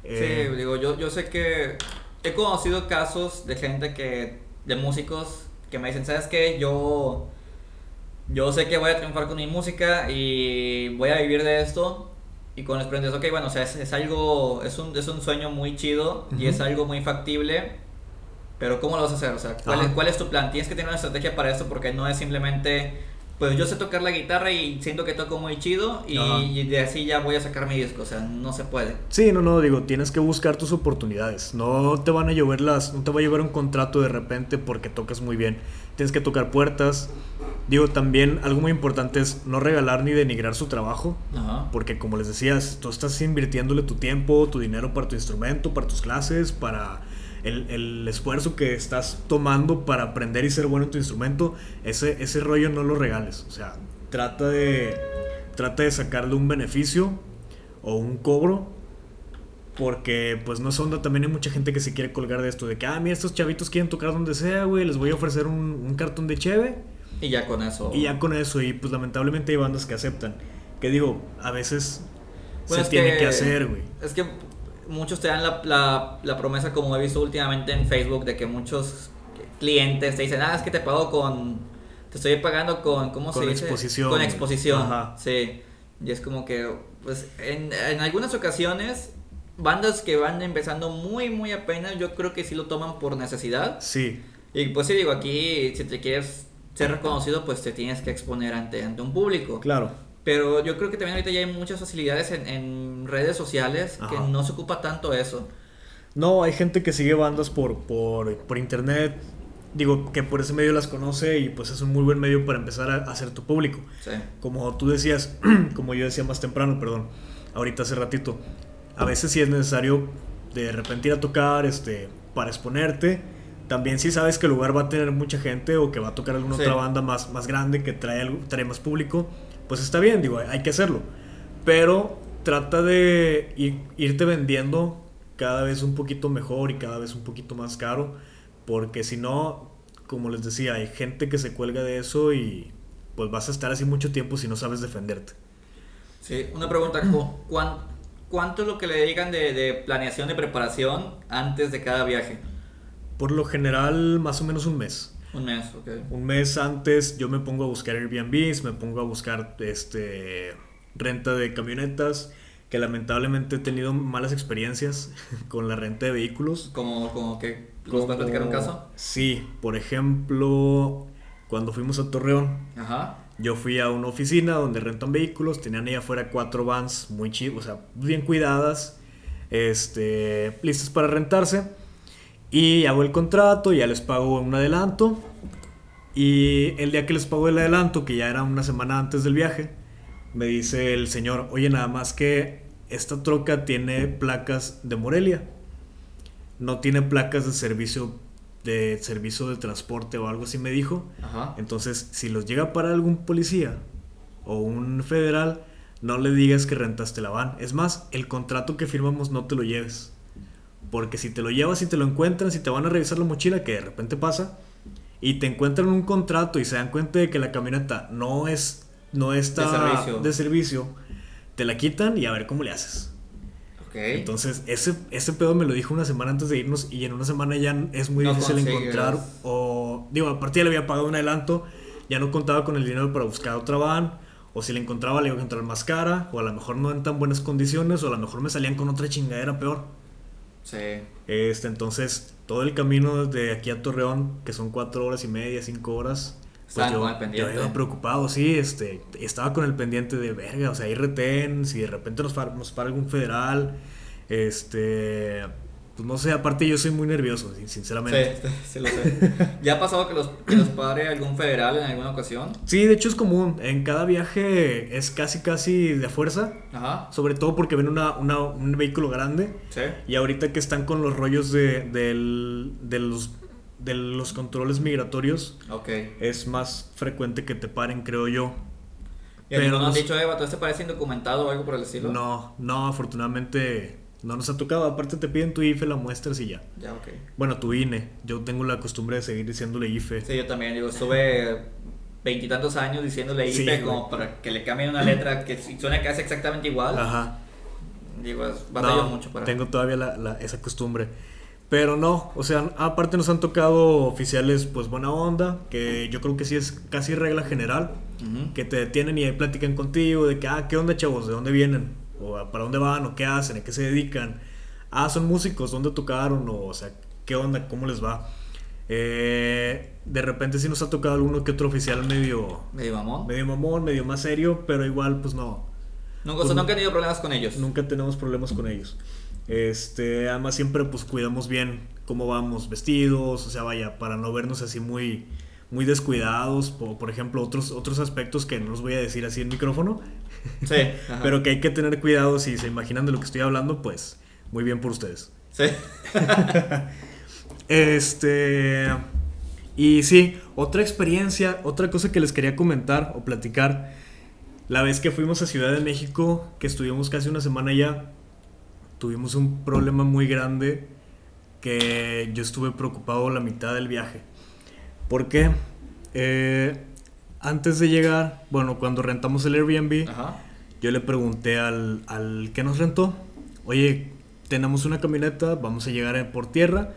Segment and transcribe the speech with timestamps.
[0.05, 1.79] Eh, Sí, digo, yo, yo sé que
[2.23, 6.59] he conocido casos de gente que, de músicos, que me dicen, ¿sabes qué?
[6.59, 7.29] Yo,
[8.29, 12.11] yo sé que voy a triunfar con mi música y voy a vivir de esto.
[12.57, 15.21] Y con los clientes, ok, bueno, o sea, es, es algo, es un, es un
[15.21, 17.77] sueño muy chido y es algo muy factible.
[18.59, 19.33] Pero ¿cómo lo vas a hacer?
[19.35, 19.89] O sea, ¿cuál, es.
[19.89, 20.51] ¿cuál es tu plan?
[20.51, 23.03] Tienes que tener una estrategia para esto porque no es simplemente,
[23.39, 26.81] pues yo sé tocar la guitarra y siento que toco muy chido y, y de
[26.81, 28.03] así ya voy a sacar mi disco.
[28.03, 28.97] O sea, no se puede.
[29.11, 31.55] Sí, no, no, digo, tienes que buscar tus oportunidades.
[31.55, 34.57] No te van a llover las, no te va a llover un contrato de repente
[34.57, 35.59] porque tocas muy bien.
[35.97, 37.11] Tienes que tocar puertas.
[37.69, 41.17] Digo, también algo muy importante es no regalar ni denigrar su trabajo.
[41.37, 41.69] Ajá.
[41.73, 45.87] Porque como les decías, tú estás invirtiéndole tu tiempo, tu dinero para tu instrumento, para
[45.87, 47.03] tus clases, para
[47.47, 51.55] el, el esfuerzo que estás tomando para aprender y ser bueno en tu instrumento.
[51.85, 53.45] Ese, ese rollo no lo regales.
[53.49, 53.77] O sea,
[54.11, 54.95] trata de,
[55.55, 57.19] trata de sacarle un beneficio
[57.83, 58.73] o un cobro
[59.77, 62.67] Porque pues no es onda, también hay mucha gente que se quiere colgar de esto,
[62.67, 65.47] de que, ah, mira, estos chavitos quieren tocar donde sea, güey, les voy a ofrecer
[65.47, 66.79] un, un cartón de cheve.
[67.21, 67.91] Y ya con eso.
[67.95, 70.37] Y ya con eso, y pues lamentablemente hay bandas que aceptan.
[70.81, 72.03] Que digo, a veces
[72.69, 73.83] Bueno, se tiene que- que hacer, güey.
[74.03, 74.25] Es que
[74.89, 78.47] muchos te dan la, la, la promesa, como he visto últimamente en Facebook, de que
[78.47, 79.11] muchos
[79.59, 81.59] clientes te dicen, ah, es que te pago con.
[82.11, 83.11] Te estoy pagando con.
[83.11, 83.65] ¿Cómo Con se dice?
[83.65, 84.11] exposición.
[84.11, 84.83] Con exposición.
[84.83, 85.17] Ajá.
[85.19, 85.63] Sí.
[86.05, 86.71] Y es como que,
[87.03, 89.13] pues, en, en algunas ocasiones,
[89.57, 93.79] bandas que van empezando muy, muy apenas, yo creo que sí lo toman por necesidad.
[93.81, 94.23] Sí,
[94.53, 98.53] Y pues sí, digo, aquí, si te quieres ser reconocido, pues te tienes que exponer
[98.55, 99.61] ante, ante un público.
[99.61, 99.91] claro.
[100.27, 104.17] Pero yo creo que también ahorita ya hay muchas facilidades en, en redes sociales que
[104.17, 104.27] Ajá.
[104.29, 105.47] no se ocupa tanto eso.
[106.17, 109.15] No, hay gente que sigue bandas por, por, por internet.
[109.75, 112.59] Digo, que por ese medio las conoce y pues es un muy buen medio para
[112.59, 113.79] empezar a hacer tu público.
[114.01, 114.11] Sí.
[114.41, 115.39] Como tú decías,
[115.77, 117.07] como yo decía más temprano, perdón,
[117.55, 118.37] ahorita hace ratito,
[118.97, 120.09] a veces sí es necesario
[120.55, 123.21] de repente ir a tocar este, para exponerte.
[123.69, 126.15] También si sabes que el lugar va a tener mucha gente o que va a
[126.17, 126.63] tocar alguna Sí.
[126.63, 129.29] otra banda más, más grande que trae, algo- trae más público,
[129.69, 131.03] pues está bien, digo, hay que hacerlo.
[131.65, 135.03] Pero trata de ir- irte vendiendo
[135.37, 138.15] cada vez un poquito mejor y cada vez un poquito más caro,
[138.67, 139.71] porque si no,
[140.07, 142.73] como les decía, hay gente que se cuelga de eso y
[143.17, 145.33] pues vas a estar así mucho tiempo si no sabes defenderte.
[146.21, 147.79] Sí, una pregunta, ¿cu- cuán-
[148.29, 152.39] ¿cuánto es lo que le dedican de, de planeación, de preparación antes de cada viaje?
[153.19, 155.16] Por lo general, más o menos un mes.
[155.37, 155.89] Un mes, ok.
[156.11, 160.55] Un mes antes yo me pongo a buscar Airbnbs, me pongo a buscar este
[160.95, 162.33] renta de camionetas,
[162.71, 165.13] que lamentablemente he tenido malas experiencias
[165.49, 166.71] con la renta de vehículos.
[166.73, 168.89] Como, como que, ¿nos puedes platicar un caso?
[168.95, 171.07] Sí, por ejemplo,
[171.49, 173.19] cuando fuimos a Torreón, Ajá.
[173.39, 177.59] yo fui a una oficina donde rentan vehículos, tenían ahí afuera cuatro vans muy chidas,
[177.59, 178.99] o sea, bien cuidadas,
[179.51, 181.71] este, listas para rentarse.
[182.51, 185.19] Y hago el contrato, ya les pago un adelanto.
[186.15, 189.35] Y el día que les pago el adelanto, que ya era una semana antes del
[189.35, 189.71] viaje,
[190.33, 195.45] me dice el señor, oye, nada más que esta troca tiene placas de Morelia.
[196.59, 198.15] No tiene placas de servicio
[198.65, 201.07] de servicio de transporte o algo así me dijo.
[201.23, 201.55] Ajá.
[201.57, 203.79] Entonces, si los llega para algún policía
[204.45, 205.63] o un federal,
[206.03, 207.57] no le digas que rentaste la van.
[207.61, 210.13] Es más, el contrato que firmamos no te lo lleves.
[210.97, 213.27] Porque si te lo llevas y te lo encuentran, si te van a revisar la
[213.27, 214.59] mochila, que de repente pasa,
[215.21, 218.89] y te encuentran un contrato y se dan cuenta de que la camioneta no es
[219.13, 220.19] no está De servicio.
[220.21, 220.89] de servicio,
[221.55, 223.13] te la quitan y a ver cómo le haces.
[223.87, 223.95] Ok.
[223.97, 227.25] Entonces, ese, ese pedo me lo dijo una semana antes de irnos y en una
[227.27, 228.81] semana ya es muy No difícil consigues.
[228.81, 229.19] encontrar.
[229.43, 231.65] O, digo, aparte ya le había pagado un adelanto,
[232.09, 234.19] ya no contaba con el dinero para buscar otra van.
[234.55, 236.31] O si la encontraba, le iba a encontrar más cara.
[236.33, 238.03] O a lo mejor no en tan buenas condiciones.
[238.03, 239.85] O a lo mejor me salían con otra chingadera peor.
[240.67, 241.01] Sí.
[241.29, 245.63] Este, entonces, todo el camino de aquí a Torreón, que son cuatro horas y media,
[245.63, 246.41] cinco horas.
[246.75, 247.55] Pues yo, con el pendiente.
[247.55, 251.65] yo iba preocupado, sí, este, estaba con el pendiente de verga, o sea, hay retén,
[251.65, 253.77] si de repente nos para, nos para algún federal,
[254.29, 255.45] este,
[255.97, 258.37] pues no sé, aparte yo soy muy nervioso, sin- sinceramente.
[258.43, 259.33] Sí, sí lo sé.
[259.63, 262.53] ¿Ya ha pasado que los, que los pare algún federal en alguna ocasión?
[262.67, 267.09] Sí, de hecho es común, en cada viaje es casi casi de fuerza, Ajá.
[267.13, 269.81] sobre todo porque ven una, una- un vehículo grande Sí.
[270.07, 273.31] y ahorita que están con los rollos de, del- de los,
[273.79, 275.59] de los controles migratorios,
[276.21, 278.55] es más frecuente que te paren, creo yo.
[279.49, 282.13] ¿Y Pero no han dicho, Eva, ¿tú te parece indocumentado o algo por el estilo?
[282.13, 284.85] No, no, afortunadamente no nos ha tocado.
[284.85, 286.63] Aparte te piden tu IFE, la muestras y ya.
[286.79, 287.09] Ya, ok.
[287.37, 288.09] Bueno, tu INE.
[288.25, 290.21] Yo tengo la costumbre de seguir diciéndole IFE.
[290.21, 291.63] Sí, yo también, digo, estuve
[292.25, 293.85] veintitantos años diciéndole Sí, IFE güey.
[293.85, 296.99] como para que le cambien una letra que suena casi exactamente igual.
[296.99, 297.39] Ajá.
[298.23, 299.45] Digo, batallo No, mucho para...
[299.45, 301.07] Tengo todavía la- la- esa costumbre.
[301.69, 306.37] Pero no, o sea, aparte nos han tocado oficiales pues buena onda, que yo creo
[306.37, 307.91] que sí es casi regla general,
[308.55, 311.27] que te detienen y ahí platican contigo de que, ah, ¿qué onda chavos?
[311.27, 311.91] ¿De dónde vienen?
[312.21, 313.05] ¿O para dónde van?
[313.07, 313.57] ¿O qué hacen?
[313.59, 314.41] ¿A qué se dedican?
[314.91, 316.49] Ah, son músicos, ¿dónde tocaron?
[316.49, 316.91] O, o sea,
[317.25, 317.69] ¿qué onda?
[317.69, 318.29] ¿Cómo les va?
[318.89, 323.27] Eh, de repente sí nos ha tocado alguno que otro oficial medio, Medio mamón.
[323.27, 325.67] medio mamón, medio más serio, pero igual pues no,
[326.25, 327.57] Nunca, pues o sea, no- nunca he tenido problemas con ellos.
[327.57, 328.97] nunca tenemos problemas con ellos.
[329.49, 334.63] Este, además siempre pues cuidamos bien cómo vamos vestidos, o sea, vaya, para no vernos
[334.63, 335.27] así muy
[335.71, 339.41] muy descuidados, por, por ejemplo, otros otros aspectos que no los voy a decir así
[339.41, 340.01] en micrófono,
[340.65, 340.77] Sí.
[341.23, 344.19] pero que hay que tener cuidado si se imaginan de lo que estoy hablando, pues
[344.53, 345.33] muy bien por ustedes.
[345.53, 345.65] Sí.
[347.69, 348.89] Este.
[349.77, 353.93] Y sí, otra experiencia, otra cosa que les quería comentar o platicar.
[354.69, 358.11] La vez que fuimos a Ciudad de México, que estuvimos casi una semana allá,
[358.99, 360.89] tuvimos un problema muy grande
[361.61, 364.23] que yo estuve preocupado la mitad del viaje.
[365.09, 365.51] ¿Por qué?
[366.15, 366.83] Eh,
[367.41, 370.09] antes de llegar, bueno, cuando rentamos el Airbnb,
[370.81, 373.15] yo le pregunté al, al que nos rentó,
[373.65, 374.11] oye,
[374.49, 376.95] tenemos una camioneta, vamos a llegar por tierra,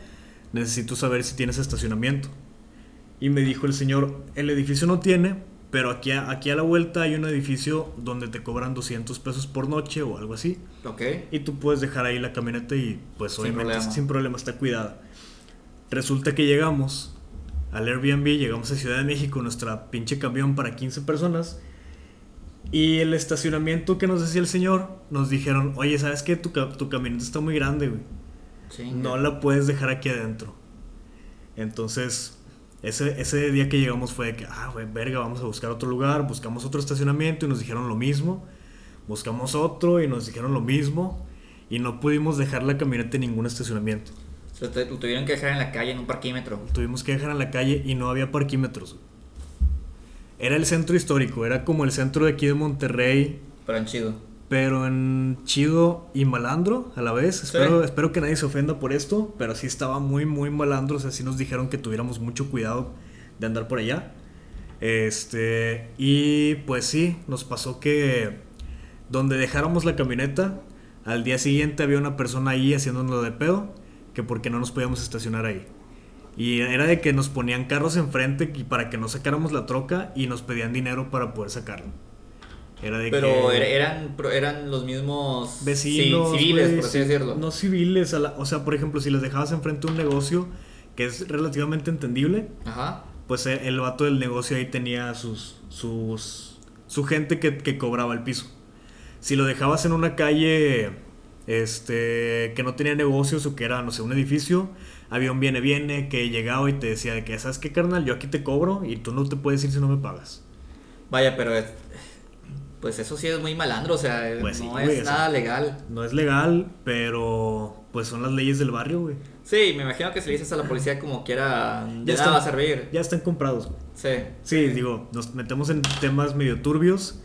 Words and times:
necesito 0.53 0.95
saber 0.95 1.23
si 1.23 1.35
tienes 1.35 1.57
estacionamiento. 1.57 2.29
Y 3.19 3.29
me 3.29 3.41
dijo 3.41 3.65
el 3.65 3.73
señor, 3.73 4.23
el 4.35 4.49
edificio 4.49 4.87
no 4.87 4.99
tiene, 4.99 5.35
pero 5.71 5.91
aquí 5.91 6.11
a, 6.11 6.31
aquí 6.31 6.49
a 6.49 6.55
la 6.55 6.61
vuelta 6.61 7.01
hay 7.01 7.15
un 7.15 7.25
edificio 7.25 7.93
donde 7.97 8.27
te 8.27 8.41
cobran 8.41 8.73
200 8.73 9.19
pesos 9.19 9.45
por 9.45 9.69
noche 9.69 10.01
o 10.01 10.17
algo 10.17 10.33
así. 10.33 10.57
Ok. 10.85 11.01
Y 11.31 11.39
tú 11.39 11.59
puedes 11.59 11.81
dejar 11.81 12.05
ahí 12.05 12.17
la 12.17 12.33
camioneta 12.33 12.75
y 12.75 12.99
pues 13.17 13.37
obviamente 13.37 13.79
sin 13.81 14.07
problema 14.07 14.37
está 14.37 14.53
cuidada. 14.53 15.01
Resulta 15.91 16.33
que 16.33 16.45
llegamos 16.45 17.15
al 17.71 17.87
Airbnb, 17.87 18.25
llegamos 18.25 18.71
a 18.71 18.75
Ciudad 18.75 18.97
de 18.97 19.03
México, 19.03 19.41
nuestra 19.41 19.91
pinche 19.91 20.17
camión 20.17 20.55
para 20.55 20.75
15 20.75 21.01
personas. 21.01 21.59
Y 22.71 22.97
el 22.97 23.13
estacionamiento 23.13 23.97
que 23.97 24.07
nos 24.07 24.21
decía 24.21 24.41
el 24.41 24.47
señor, 24.47 24.89
nos 25.09 25.29
dijeron, 25.29 25.73
oye, 25.75 25.97
¿sabes 25.97 26.23
qué? 26.23 26.35
Tu, 26.35 26.49
tu 26.49 26.89
camioneta 26.89 27.23
está 27.23 27.39
muy 27.39 27.55
grande, 27.55 27.89
güey. 27.89 28.01
No 28.93 29.17
la 29.17 29.39
puedes 29.39 29.67
dejar 29.67 29.89
aquí 29.89 30.09
adentro. 30.09 30.53
Entonces, 31.55 32.37
ese, 32.81 33.19
ese 33.19 33.51
día 33.51 33.69
que 33.69 33.79
llegamos 33.79 34.13
fue 34.13 34.35
que, 34.35 34.45
ah, 34.45 34.69
güey, 34.71 34.85
verga, 34.91 35.19
vamos 35.19 35.41
a 35.41 35.45
buscar 35.45 35.71
otro 35.71 35.89
lugar. 35.89 36.27
Buscamos 36.27 36.65
otro 36.65 36.79
estacionamiento 36.79 37.45
y 37.45 37.49
nos 37.49 37.59
dijeron 37.59 37.87
lo 37.87 37.95
mismo. 37.95 38.45
Buscamos 39.07 39.55
otro 39.55 40.01
y 40.01 40.07
nos 40.07 40.27
dijeron 40.27 40.53
lo 40.53 40.61
mismo. 40.61 41.25
Y 41.69 41.79
no 41.79 41.99
pudimos 41.99 42.37
dejar 42.37 42.63
la 42.63 42.77
camioneta 42.77 43.17
en 43.17 43.21
ningún 43.21 43.45
estacionamiento. 43.45 44.11
Lo 44.61 44.97
tuvieron 44.97 45.25
que 45.25 45.33
dejar 45.33 45.51
en 45.51 45.57
la 45.57 45.71
calle, 45.71 45.91
en 45.91 45.99
un 45.99 46.05
parquímetro. 46.05 46.59
Tuvimos 46.73 47.03
que 47.03 47.13
dejar 47.13 47.31
en 47.31 47.39
la 47.39 47.51
calle 47.51 47.81
y 47.85 47.95
no 47.95 48.09
había 48.09 48.31
parquímetros. 48.31 48.97
Era 50.37 50.55
el 50.55 50.65
centro 50.65 50.95
histórico, 50.95 51.45
era 51.45 51.65
como 51.65 51.83
el 51.83 51.91
centro 51.91 52.25
de 52.25 52.31
aquí 52.31 52.47
de 52.47 52.53
Monterrey. 52.53 53.39
Pero 53.65 53.77
en 53.77 53.85
chido. 53.85 54.13
Pero 54.47 54.87
en 54.87 55.37
chido 55.43 56.09
y 56.13 56.25
malandro 56.25 56.91
a 56.95 57.01
la 57.01 57.11
vez. 57.11 57.43
Espero, 57.43 57.83
espero 57.83 58.11
que 58.11 58.21
nadie 58.21 58.35
se 58.35 58.45
ofenda 58.45 58.79
por 58.79 58.93
esto, 58.93 59.35
pero 59.37 59.53
sí 59.55 59.67
estaba 59.67 59.99
muy, 59.99 60.25
muy 60.25 60.49
malandro. 60.49 60.97
O 60.97 60.99
sea, 60.99 61.11
sí 61.11 61.23
nos 61.23 61.37
dijeron 61.37 61.69
que 61.69 61.77
tuviéramos 61.77 62.19
mucho 62.19 62.49
cuidado 62.49 62.93
de 63.37 63.47
andar 63.47 63.67
por 63.67 63.79
allá. 63.79 64.13
Este, 64.81 65.89
y 65.97 66.55
pues 66.65 66.85
sí, 66.85 67.17
nos 67.27 67.43
pasó 67.43 67.79
que 67.79 68.39
donde 69.09 69.37
dejáramos 69.37 69.85
la 69.85 69.95
camioneta, 69.95 70.61
al 71.05 71.23
día 71.23 71.37
siguiente 71.37 71.83
había 71.83 71.97
una 71.97 72.15
persona 72.15 72.51
ahí 72.51 72.73
haciéndonos 72.73 73.23
de 73.23 73.31
pedo, 73.31 73.73
que 74.19 74.23
porque 74.23 74.49
no 74.49 74.59
nos 74.59 74.71
podíamos 74.71 75.01
estacionar 75.01 75.45
ahí. 75.45 75.65
Y 76.35 76.59
era 76.59 76.85
de 76.85 76.99
que 76.99 77.13
nos 77.13 77.29
ponían 77.29 77.65
carros 77.65 77.95
enfrente 77.95 78.51
y 78.53 78.65
para 78.65 78.89
que 78.89 78.97
no 78.97 79.07
sacáramos 79.07 79.53
la 79.53 79.65
troca 79.65 80.11
y 80.13 80.27
nos 80.27 80.41
pedían 80.41 80.73
dinero 80.73 81.09
para 81.09 81.33
poder 81.33 81.49
sacarlo. 81.51 81.87
Era 82.83 82.97
de 82.97 83.11
Pero 83.11 83.49
eran, 83.51 84.17
eran 84.33 84.69
los 84.69 84.83
mismos 84.83 85.59
vecinos, 85.63 86.37
civiles, 86.37 86.71
por 86.71 86.85
así 86.85 86.99
decirlo. 86.99 87.35
No 87.35 87.51
civiles, 87.51 88.13
o 88.13 88.45
sea, 88.45 88.65
por 88.65 88.75
ejemplo, 88.75 88.99
si 88.99 89.09
les 89.09 89.21
dejabas 89.21 89.53
enfrente 89.53 89.87
un 89.87 89.95
negocio 89.95 90.47
que 90.97 91.05
es 91.05 91.29
relativamente 91.29 91.89
entendible, 91.89 92.49
pues 93.25 93.45
eh, 93.45 93.67
el 93.69 93.79
vato 93.79 94.03
del 94.03 94.19
negocio 94.19 94.57
ahí 94.57 94.65
tenía 94.65 95.13
sus, 95.13 95.61
sus, 95.69 96.59
su 96.87 97.05
gente 97.05 97.39
que, 97.39 97.57
que 97.57 97.77
cobraba 97.77 98.13
el 98.13 98.23
piso. 98.23 98.51
Si 99.21 99.37
lo 99.37 99.45
dejabas 99.45 99.85
en 99.85 99.93
una 99.93 100.17
calle 100.17 101.07
este, 101.49 102.53
que 102.55 102.61
no 102.63 102.75
tenía 102.75 102.93
negocios 102.93 103.47
o 103.47 103.55
que 103.55 103.65
era, 103.65 103.81
no 103.81 103.91
sé, 103.91 104.03
un 104.03 104.13
edificio, 104.13 104.69
había 105.09 105.31
un 105.31 105.39
viene 105.39 105.61
viene 105.61 106.07
que 106.07 106.29
llegaba 106.29 106.69
y 106.69 106.73
te 106.73 106.87
decía 106.87 107.15
de 107.15 107.25
que, 107.25 107.37
¿sabes 107.39 107.57
qué, 107.57 107.71
carnal? 107.71 108.05
Yo 108.05 108.13
aquí 108.13 108.27
te 108.27 108.43
cobro 108.43 108.83
y 108.85 108.97
tú 108.97 109.11
no 109.13 109.27
te 109.27 109.35
puedes 109.35 109.63
ir 109.63 109.71
si 109.71 109.79
no 109.79 109.87
me 109.87 109.97
pagas. 109.97 110.43
Vaya, 111.09 111.35
pero 111.35 111.51
pues 112.79 112.99
eso 112.99 113.17
sí 113.17 113.25
es 113.25 113.41
muy 113.41 113.55
malandro, 113.55 113.95
o 113.95 113.97
sea, 113.97 114.31
pues 114.39 114.61
no 114.61 114.77
es 114.77 115.03
nada 115.03 115.27
legal. 115.29 115.83
No 115.89 116.03
es 116.03 116.13
legal, 116.13 116.71
pero 116.83 117.83
pues 117.91 118.07
son 118.07 118.21
las 118.21 118.31
leyes 118.31 118.59
del 118.59 118.69
barrio, 118.69 119.01
güey. 119.01 119.15
Sí, 119.41 119.73
me 119.75 119.81
imagino 119.81 120.13
que 120.13 120.21
si 120.21 120.27
le 120.27 120.33
dices 120.33 120.53
a 120.53 120.55
la 120.55 120.65
policía 120.65 120.99
como 120.99 121.23
quiera, 121.23 121.89
ya, 122.05 122.13
ya 122.13 122.29
va 122.29 122.37
a 122.37 122.41
servir. 122.41 122.89
Ya 122.91 123.01
están 123.01 123.21
comprados, 123.21 123.65
güey. 123.65 123.79
Sí. 123.95 124.09
Sí, 124.43 124.67
digo, 124.67 125.09
nos 125.13 125.33
metemos 125.33 125.71
en 125.71 125.81
temas 125.99 126.35
medio 126.35 126.61
turbios, 126.61 127.23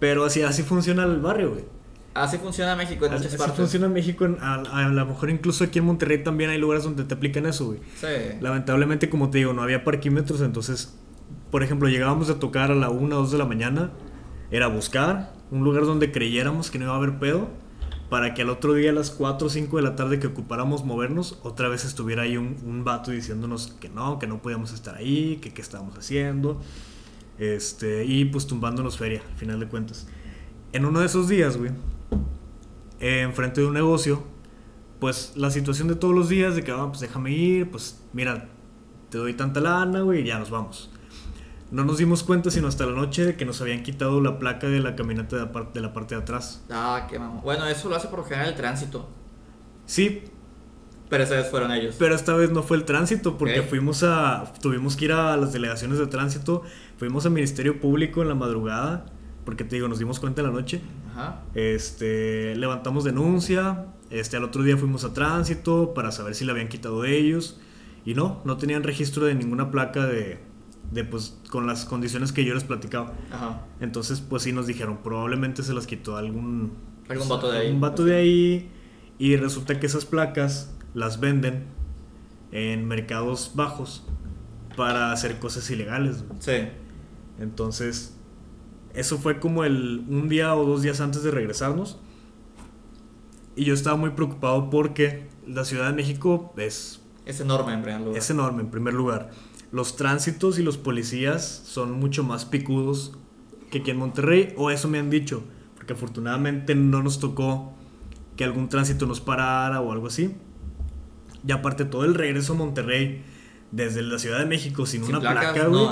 pero 0.00 0.24
así, 0.24 0.42
así 0.42 0.64
funciona 0.64 1.04
el 1.04 1.20
barrio, 1.20 1.50
güey. 1.52 1.81
Así 2.14 2.36
funciona 2.36 2.76
México 2.76 3.06
en 3.06 3.12
muchas 3.12 3.34
partes. 3.36 3.48
Así 3.48 3.56
funciona 3.56 3.88
México. 3.88 4.26
a, 4.40 4.88
lo 4.88 5.06
mejor 5.06 5.30
incluso 5.30 5.64
aquí 5.64 5.78
en 5.78 5.86
Monterrey 5.86 6.22
también 6.22 6.50
hay 6.50 6.58
lugares 6.58 6.84
donde 6.84 7.04
te 7.04 7.14
aplican 7.14 7.46
eso, 7.46 7.66
güey. 7.66 7.78
Sí. 7.96 8.36
Lamentablemente, 8.40 9.08
como 9.08 9.30
te 9.30 9.38
digo, 9.38 9.52
no 9.52 9.62
había 9.62 9.82
parquímetros. 9.82 10.42
Entonces, 10.42 10.94
por 11.50 11.62
ejemplo, 11.62 11.88
llegábamos 11.88 12.28
a 12.28 12.38
tocar 12.38 12.70
a 12.70 12.74
la 12.74 12.90
1 12.90 13.16
o 13.16 13.20
2 13.20 13.32
de 13.32 13.38
la 13.38 13.46
mañana. 13.46 13.92
Era 14.50 14.66
buscar 14.66 15.32
un 15.50 15.64
lugar 15.64 15.84
donde 15.84 16.12
creyéramos 16.12 16.70
que 16.70 16.78
no 16.78 16.84
iba 16.84 16.94
a 16.94 16.96
haber 16.96 17.18
pedo. 17.18 17.48
Para 18.10 18.34
que 18.34 18.42
al 18.42 18.50
otro 18.50 18.74
día, 18.74 18.90
a 18.90 18.92
las 18.92 19.10
4 19.10 19.46
o 19.46 19.50
5 19.50 19.74
de 19.78 19.82
la 19.82 19.96
tarde 19.96 20.18
que 20.18 20.26
ocupáramos 20.26 20.84
movernos, 20.84 21.38
otra 21.42 21.70
vez 21.70 21.86
estuviera 21.86 22.24
ahí 22.24 22.36
un, 22.36 22.58
un 22.62 22.84
vato 22.84 23.10
diciéndonos 23.10 23.68
que 23.80 23.88
no, 23.88 24.18
que 24.18 24.26
no 24.26 24.42
podíamos 24.42 24.74
estar 24.74 24.96
ahí, 24.96 25.38
que 25.40 25.54
qué 25.54 25.62
estábamos 25.62 25.96
haciendo. 25.96 26.60
Este, 27.38 28.04
y 28.04 28.26
pues 28.26 28.46
tumbándonos 28.46 28.98
feria, 28.98 29.22
al 29.26 29.38
final 29.38 29.60
de 29.60 29.66
cuentas. 29.66 30.06
En 30.74 30.84
uno 30.84 31.00
de 31.00 31.06
esos 31.06 31.26
días, 31.26 31.56
güey 31.56 31.70
enfrente 33.02 33.60
de 33.60 33.66
un 33.66 33.74
negocio, 33.74 34.22
pues 35.00 35.32
la 35.34 35.50
situación 35.50 35.88
de 35.88 35.96
todos 35.96 36.14
los 36.14 36.28
días, 36.28 36.54
de 36.54 36.62
que, 36.62 36.70
ah, 36.70 36.86
pues 36.88 37.00
déjame 37.00 37.32
ir, 37.32 37.70
pues 37.70 38.00
mira, 38.12 38.48
te 39.10 39.18
doy 39.18 39.34
tanta 39.34 39.60
lana, 39.60 40.02
güey, 40.02 40.20
y 40.20 40.24
ya 40.24 40.38
nos 40.38 40.50
vamos. 40.50 40.90
No 41.72 41.84
nos 41.84 41.98
dimos 41.98 42.22
cuenta 42.22 42.50
sino 42.50 42.68
hasta 42.68 42.86
la 42.86 42.92
noche 42.92 43.24
de 43.24 43.36
que 43.36 43.44
nos 43.44 43.60
habían 43.60 43.82
quitado 43.82 44.20
la 44.20 44.38
placa 44.38 44.68
de 44.68 44.80
la 44.80 44.94
camioneta 44.94 45.36
de 45.36 45.42
la, 45.42 45.52
parte 45.52 45.80
de, 45.80 45.86
la 45.86 45.92
parte 45.92 46.14
de 46.14 46.20
atrás. 46.20 46.62
Ah, 46.70 47.06
qué 47.10 47.18
mamón. 47.18 47.42
Bueno, 47.42 47.66
eso 47.66 47.88
lo 47.88 47.96
hace 47.96 48.08
por 48.08 48.20
lo 48.20 48.24
general 48.24 48.50
el 48.50 48.54
tránsito. 48.54 49.08
Sí. 49.86 50.22
Pero 51.08 51.24
esta 51.24 51.36
vez 51.36 51.50
fueron 51.50 51.72
ellos. 51.72 51.96
Pero 51.98 52.14
esta 52.14 52.34
vez 52.34 52.50
no 52.50 52.62
fue 52.62 52.76
el 52.76 52.84
tránsito, 52.84 53.36
porque 53.36 53.62
fuimos 53.62 54.02
a. 54.02 54.52
Tuvimos 54.60 54.96
que 54.96 55.06
ir 55.06 55.12
a 55.12 55.36
las 55.36 55.52
delegaciones 55.52 55.98
de 55.98 56.06
tránsito, 56.06 56.62
fuimos 56.96 57.26
al 57.26 57.32
Ministerio 57.32 57.80
Público 57.80 58.22
en 58.22 58.28
la 58.28 58.34
madrugada 58.34 59.06
porque 59.44 59.64
te 59.64 59.76
digo, 59.76 59.88
nos 59.88 59.98
dimos 59.98 60.20
cuenta 60.20 60.40
en 60.40 60.48
la 60.48 60.52
noche. 60.52 60.80
Ajá. 61.10 61.42
Este, 61.54 62.54
levantamos 62.56 63.04
denuncia, 63.04 63.86
este, 64.10 64.36
al 64.36 64.44
otro 64.44 64.62
día 64.62 64.76
fuimos 64.76 65.04
a 65.04 65.12
tránsito 65.12 65.94
para 65.94 66.12
saber 66.12 66.34
si 66.34 66.44
le 66.44 66.52
habían 66.52 66.68
quitado 66.68 67.04
ellos. 67.04 67.60
Y 68.04 68.14
no, 68.14 68.40
no 68.44 68.56
tenían 68.56 68.82
registro 68.82 69.26
de 69.26 69.34
ninguna 69.34 69.70
placa 69.70 70.06
de, 70.06 70.38
de 70.90 71.04
pues, 71.04 71.38
con 71.50 71.66
las 71.66 71.84
condiciones 71.84 72.32
que 72.32 72.44
yo 72.44 72.54
les 72.54 72.64
platicaba. 72.64 73.12
Ajá. 73.32 73.64
Entonces, 73.80 74.20
pues 74.20 74.42
sí 74.42 74.52
nos 74.52 74.66
dijeron, 74.66 74.98
probablemente 75.02 75.62
se 75.62 75.72
las 75.72 75.86
quitó 75.86 76.16
algún... 76.16 76.72
Algún 77.08 77.28
vato 77.28 77.50
de 77.50 77.58
ahí. 77.58 77.70
Un 77.70 77.80
vato 77.80 78.04
de 78.04 78.16
ahí. 78.16 78.70
Y 79.18 79.36
resulta 79.36 79.78
que 79.78 79.86
esas 79.86 80.04
placas 80.04 80.74
las 80.94 81.20
venden 81.20 81.64
en 82.50 82.86
mercados 82.86 83.52
bajos 83.54 84.04
para 84.76 85.12
hacer 85.12 85.38
cosas 85.38 85.70
ilegales. 85.70 86.24
Sí. 86.40 86.68
Entonces, 87.38 88.16
eso 88.94 89.18
fue 89.18 89.40
como 89.40 89.64
el 89.64 90.04
un 90.08 90.28
día 90.28 90.54
o 90.54 90.64
dos 90.64 90.82
días 90.82 91.00
antes 91.00 91.22
de 91.22 91.30
regresarnos. 91.30 91.98
Y 93.54 93.64
yo 93.64 93.74
estaba 93.74 93.96
muy 93.96 94.10
preocupado 94.10 94.70
porque 94.70 95.28
la 95.46 95.64
Ciudad 95.64 95.88
de 95.88 95.92
México 95.94 96.54
es... 96.56 97.00
Es 97.26 97.40
enorme 97.40 97.74
en 97.74 97.82
primer 97.82 98.00
lugar. 98.00 98.18
Es 98.18 98.30
enorme 98.30 98.62
en 98.62 98.70
primer 98.70 98.94
lugar. 98.94 99.30
Los 99.70 99.96
tránsitos 99.96 100.58
y 100.58 100.62
los 100.62 100.76
policías 100.76 101.62
son 101.64 101.92
mucho 101.92 102.24
más 102.24 102.44
picudos 102.44 103.12
que 103.70 103.78
aquí 103.78 103.90
en 103.90 103.96
Monterrey, 103.96 104.52
o 104.58 104.70
eso 104.70 104.86
me 104.88 104.98
han 104.98 105.08
dicho, 105.08 105.42
porque 105.76 105.94
afortunadamente 105.94 106.74
no 106.74 107.02
nos 107.02 107.20
tocó 107.20 107.72
que 108.36 108.44
algún 108.44 108.68
tránsito 108.68 109.06
nos 109.06 109.20
parara 109.20 109.80
o 109.80 109.92
algo 109.92 110.08
así. 110.08 110.34
Y 111.46 111.52
aparte 111.52 111.84
todo 111.84 112.04
el 112.04 112.14
regreso 112.14 112.52
a 112.52 112.56
Monterrey 112.56 113.22
desde 113.72 114.02
la 114.02 114.18
Ciudad 114.18 114.38
de 114.38 114.44
México 114.44 114.84
sin, 114.84 115.02
una 115.02 115.18
placa, 115.18 115.66
güey. 115.66 115.86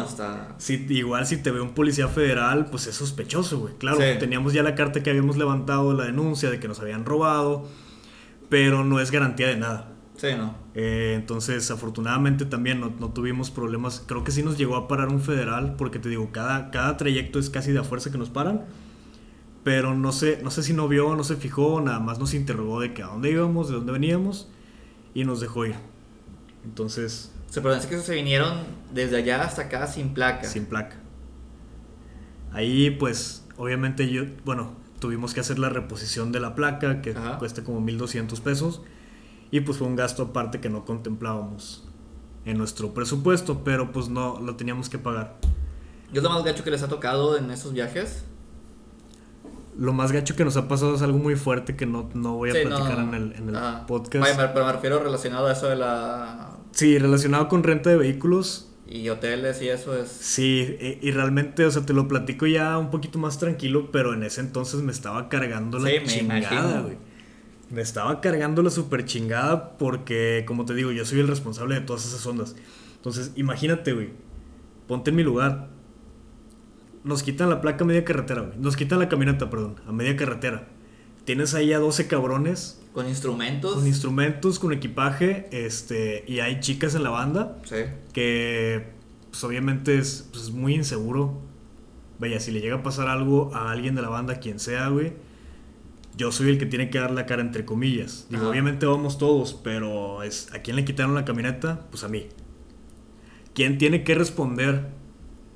Si, 0.58 0.86
igual 0.90 1.26
si 1.26 1.38
te 1.38 1.50
ve 1.50 1.60
un 1.60 1.74
policía 1.74 2.08
federal, 2.08 2.66
pues 2.66 2.86
es 2.86 2.94
sospechoso, 2.94 3.58
güey. 3.58 3.74
Claro, 3.78 3.98
teníamos 4.18 4.52
ya 4.52 4.62
la 4.62 4.74
carta 4.74 5.02
que 5.02 5.10
habíamos 5.10 5.38
levantado, 5.38 5.94
la 5.94 6.04
denuncia 6.04 6.50
de 6.50 6.60
que 6.60 6.68
nos 6.68 6.78
habían 6.78 7.06
robado, 7.06 7.66
pero 8.50 8.84
no 8.84 9.00
es 9.00 9.10
garantía 9.10 9.48
de 9.48 9.56
nada. 9.56 9.94
Sí, 10.16 10.28
no. 10.36 10.54
Eh, 10.74 11.14
entonces, 11.16 11.70
afortunadamente 11.70 12.44
también 12.44 12.80
no, 12.80 13.12
tuvimos 13.12 13.50
problemas. 13.50 14.04
Creo 14.06 14.22
que 14.22 14.30
sí 14.30 14.42
nos 14.42 14.58
llegó 14.58 14.76
a 14.76 14.86
parar 14.86 15.08
un 15.08 15.22
federal, 15.22 15.76
porque 15.78 15.98
te 15.98 16.10
digo, 16.10 16.28
cada, 16.30 16.70
cada 16.70 16.98
trayecto 16.98 17.38
es 17.38 17.48
casi 17.48 17.72
de 17.72 17.78
a 17.78 17.84
fuerza 17.84 18.12
que 18.12 18.18
nos 18.18 18.28
paran. 18.28 18.66
Pero 19.64 19.94
no 19.94 20.12
sé, 20.12 20.40
no 20.42 20.50
sé 20.50 20.62
si 20.62 20.74
no 20.74 20.86
vio, 20.86 21.16
no 21.16 21.24
se 21.24 21.36
fijó, 21.36 21.80
nada 21.80 22.00
más 22.00 22.18
nos 22.18 22.34
interrogó 22.34 22.80
de 22.80 22.92
que 22.92 23.02
a 23.02 23.06
dónde 23.06 23.30
íbamos, 23.30 23.68
de 23.68 23.74
dónde 23.74 23.92
veníamos, 23.92 24.50
y 25.14 25.24
nos 25.24 25.40
dejó 25.40 25.64
ir. 25.64 25.76
Entonces, 26.64 27.32
se 27.50 27.60
sea, 27.60 27.88
que 27.88 27.98
se 27.98 28.14
vinieron 28.14 28.58
desde 28.92 29.18
allá 29.18 29.42
hasta 29.42 29.62
acá 29.62 29.86
sin 29.86 30.14
placa. 30.14 30.44
Sin 30.46 30.66
placa. 30.66 30.96
Ahí, 32.52 32.90
pues, 32.90 33.44
obviamente 33.56 34.08
yo, 34.08 34.22
bueno, 34.44 34.72
tuvimos 35.00 35.34
que 35.34 35.40
hacer 35.40 35.58
la 35.58 35.68
reposición 35.68 36.30
de 36.30 36.40
la 36.40 36.54
placa, 36.54 37.02
que 37.02 37.10
Ajá. 37.10 37.38
cuesta 37.38 37.64
como 37.64 37.80
1200 37.80 38.40
pesos. 38.40 38.82
Y 39.50 39.60
pues 39.60 39.78
fue 39.78 39.88
un 39.88 39.96
gasto 39.96 40.22
aparte 40.22 40.60
que 40.60 40.68
no 40.70 40.84
contemplábamos 40.84 41.84
en 42.44 42.56
nuestro 42.56 42.94
presupuesto, 42.94 43.64
pero 43.64 43.90
pues 43.90 44.08
no 44.08 44.40
lo 44.40 44.54
teníamos 44.54 44.88
que 44.88 44.98
pagar. 44.98 45.38
¿Qué 46.12 46.18
es 46.18 46.22
lo 46.22 46.30
más 46.30 46.44
gacho 46.44 46.62
que 46.62 46.70
les 46.70 46.82
ha 46.82 46.88
tocado 46.88 47.36
en 47.36 47.50
esos 47.50 47.72
viajes? 47.72 48.24
Lo 49.78 49.92
más 49.92 50.12
gacho 50.12 50.36
que 50.36 50.44
nos 50.44 50.56
ha 50.56 50.68
pasado 50.68 50.94
es 50.94 51.02
algo 51.02 51.18
muy 51.18 51.36
fuerte 51.36 51.76
que 51.76 51.86
no, 51.86 52.10
no 52.14 52.34
voy 52.34 52.50
a 52.50 52.52
Sí, 52.54 52.58
platicar 52.66 52.98
no. 52.98 53.14
en 53.16 53.22
el, 53.22 53.32
en 53.36 53.48
el 53.50 53.56
Ajá. 53.56 53.86
podcast. 53.86 54.36
Me- 54.38 54.48
pero 54.48 54.66
me 54.66 54.72
refiero 54.72 54.98
relacionado 55.02 55.46
a 55.46 55.52
eso 55.52 55.68
de 55.68 55.76
la... 55.76 56.56
Sí, 56.72 56.98
relacionado 56.98 57.48
con 57.48 57.62
renta 57.62 57.90
de 57.90 57.96
vehículos. 57.96 58.66
Y 58.88 59.08
hoteles 59.08 59.62
y 59.62 59.68
eso 59.68 59.96
es... 59.96 60.08
Sí, 60.08 60.76
y, 60.80 60.98
y 61.08 61.12
realmente, 61.12 61.64
o 61.64 61.70
sea, 61.70 61.86
te 61.86 61.92
lo 61.92 62.08
platico 62.08 62.46
ya 62.46 62.76
un 62.78 62.90
poquito 62.90 63.18
más 63.20 63.38
tranquilo, 63.38 63.90
pero 63.92 64.12
en 64.14 64.24
ese 64.24 64.40
entonces 64.40 64.82
me 64.82 64.90
estaba 64.90 65.28
cargando 65.28 65.78
la 65.78 65.88
Sí, 65.88 65.96
me 66.00 66.04
chingada, 66.06 66.80
güey. 66.80 66.96
Me 67.70 67.82
estaba 67.82 68.20
cargando 68.20 68.62
la 68.62 68.70
super 68.70 69.04
chingada 69.04 69.78
porque, 69.78 70.44
como 70.46 70.64
te 70.64 70.74
digo, 70.74 70.90
yo 70.90 71.04
soy 71.04 71.20
el 71.20 71.28
responsable 71.28 71.76
de 71.76 71.82
todas 71.82 72.04
esas 72.04 72.26
ondas. 72.26 72.56
Entonces, 72.96 73.30
imagínate, 73.36 73.92
güey. 73.92 74.10
Ponte 74.88 75.10
en 75.10 75.16
mi 75.16 75.22
lugar. 75.22 75.68
Nos 77.04 77.22
quitan 77.22 77.48
la 77.50 77.60
placa 77.60 77.84
a 77.84 77.86
media 77.86 78.04
carretera, 78.04 78.42
güey. 78.42 78.58
Nos 78.58 78.76
quitan 78.76 78.98
la 78.98 79.08
camioneta, 79.08 79.48
perdón, 79.50 79.76
a 79.86 79.92
media 79.92 80.16
carretera. 80.16 80.68
Tienes 81.24 81.54
ahí 81.54 81.72
a 81.72 81.78
12 81.78 82.06
cabrones 82.08 82.80
Con 82.92 83.08
instrumentos. 83.08 83.74
con 83.74 83.86
instrumentos, 83.86 84.58
con 84.58 84.72
equipaje, 84.72 85.48
este, 85.52 86.24
y 86.26 86.40
hay 86.40 86.60
chicas 86.60 86.94
en 86.94 87.02
la 87.02 87.10
banda 87.10 87.58
Sí. 87.64 87.76
que 88.12 88.98
pues 89.30 89.44
obviamente 89.44 89.96
es, 89.96 90.28
pues, 90.32 90.44
es 90.44 90.50
muy 90.50 90.74
inseguro. 90.74 91.40
Vaya, 92.18 92.40
si 92.40 92.50
le 92.50 92.60
llega 92.60 92.76
a 92.76 92.82
pasar 92.82 93.08
algo 93.08 93.54
a 93.54 93.70
alguien 93.70 93.94
de 93.94 94.02
la 94.02 94.08
banda, 94.08 94.40
quien 94.40 94.58
sea, 94.58 94.88
güey, 94.88 95.12
yo 96.16 96.32
soy 96.32 96.50
el 96.50 96.58
que 96.58 96.66
tiene 96.66 96.90
que 96.90 96.98
dar 96.98 97.12
la 97.12 97.24
cara 97.26 97.40
entre 97.40 97.64
comillas. 97.64 98.26
Digo, 98.28 98.42
Ajá. 98.42 98.50
obviamente 98.50 98.84
vamos 98.86 99.16
todos, 99.18 99.54
pero 99.54 100.22
es 100.24 100.52
a 100.52 100.58
quién 100.58 100.74
le 100.76 100.84
quitaron 100.84 101.14
la 101.14 101.24
camioneta, 101.24 101.86
pues 101.90 102.02
a 102.04 102.08
mí. 102.08 102.26
¿Quién 103.54 103.78
tiene 103.78 104.02
que 104.04 104.14
responder 104.14 104.88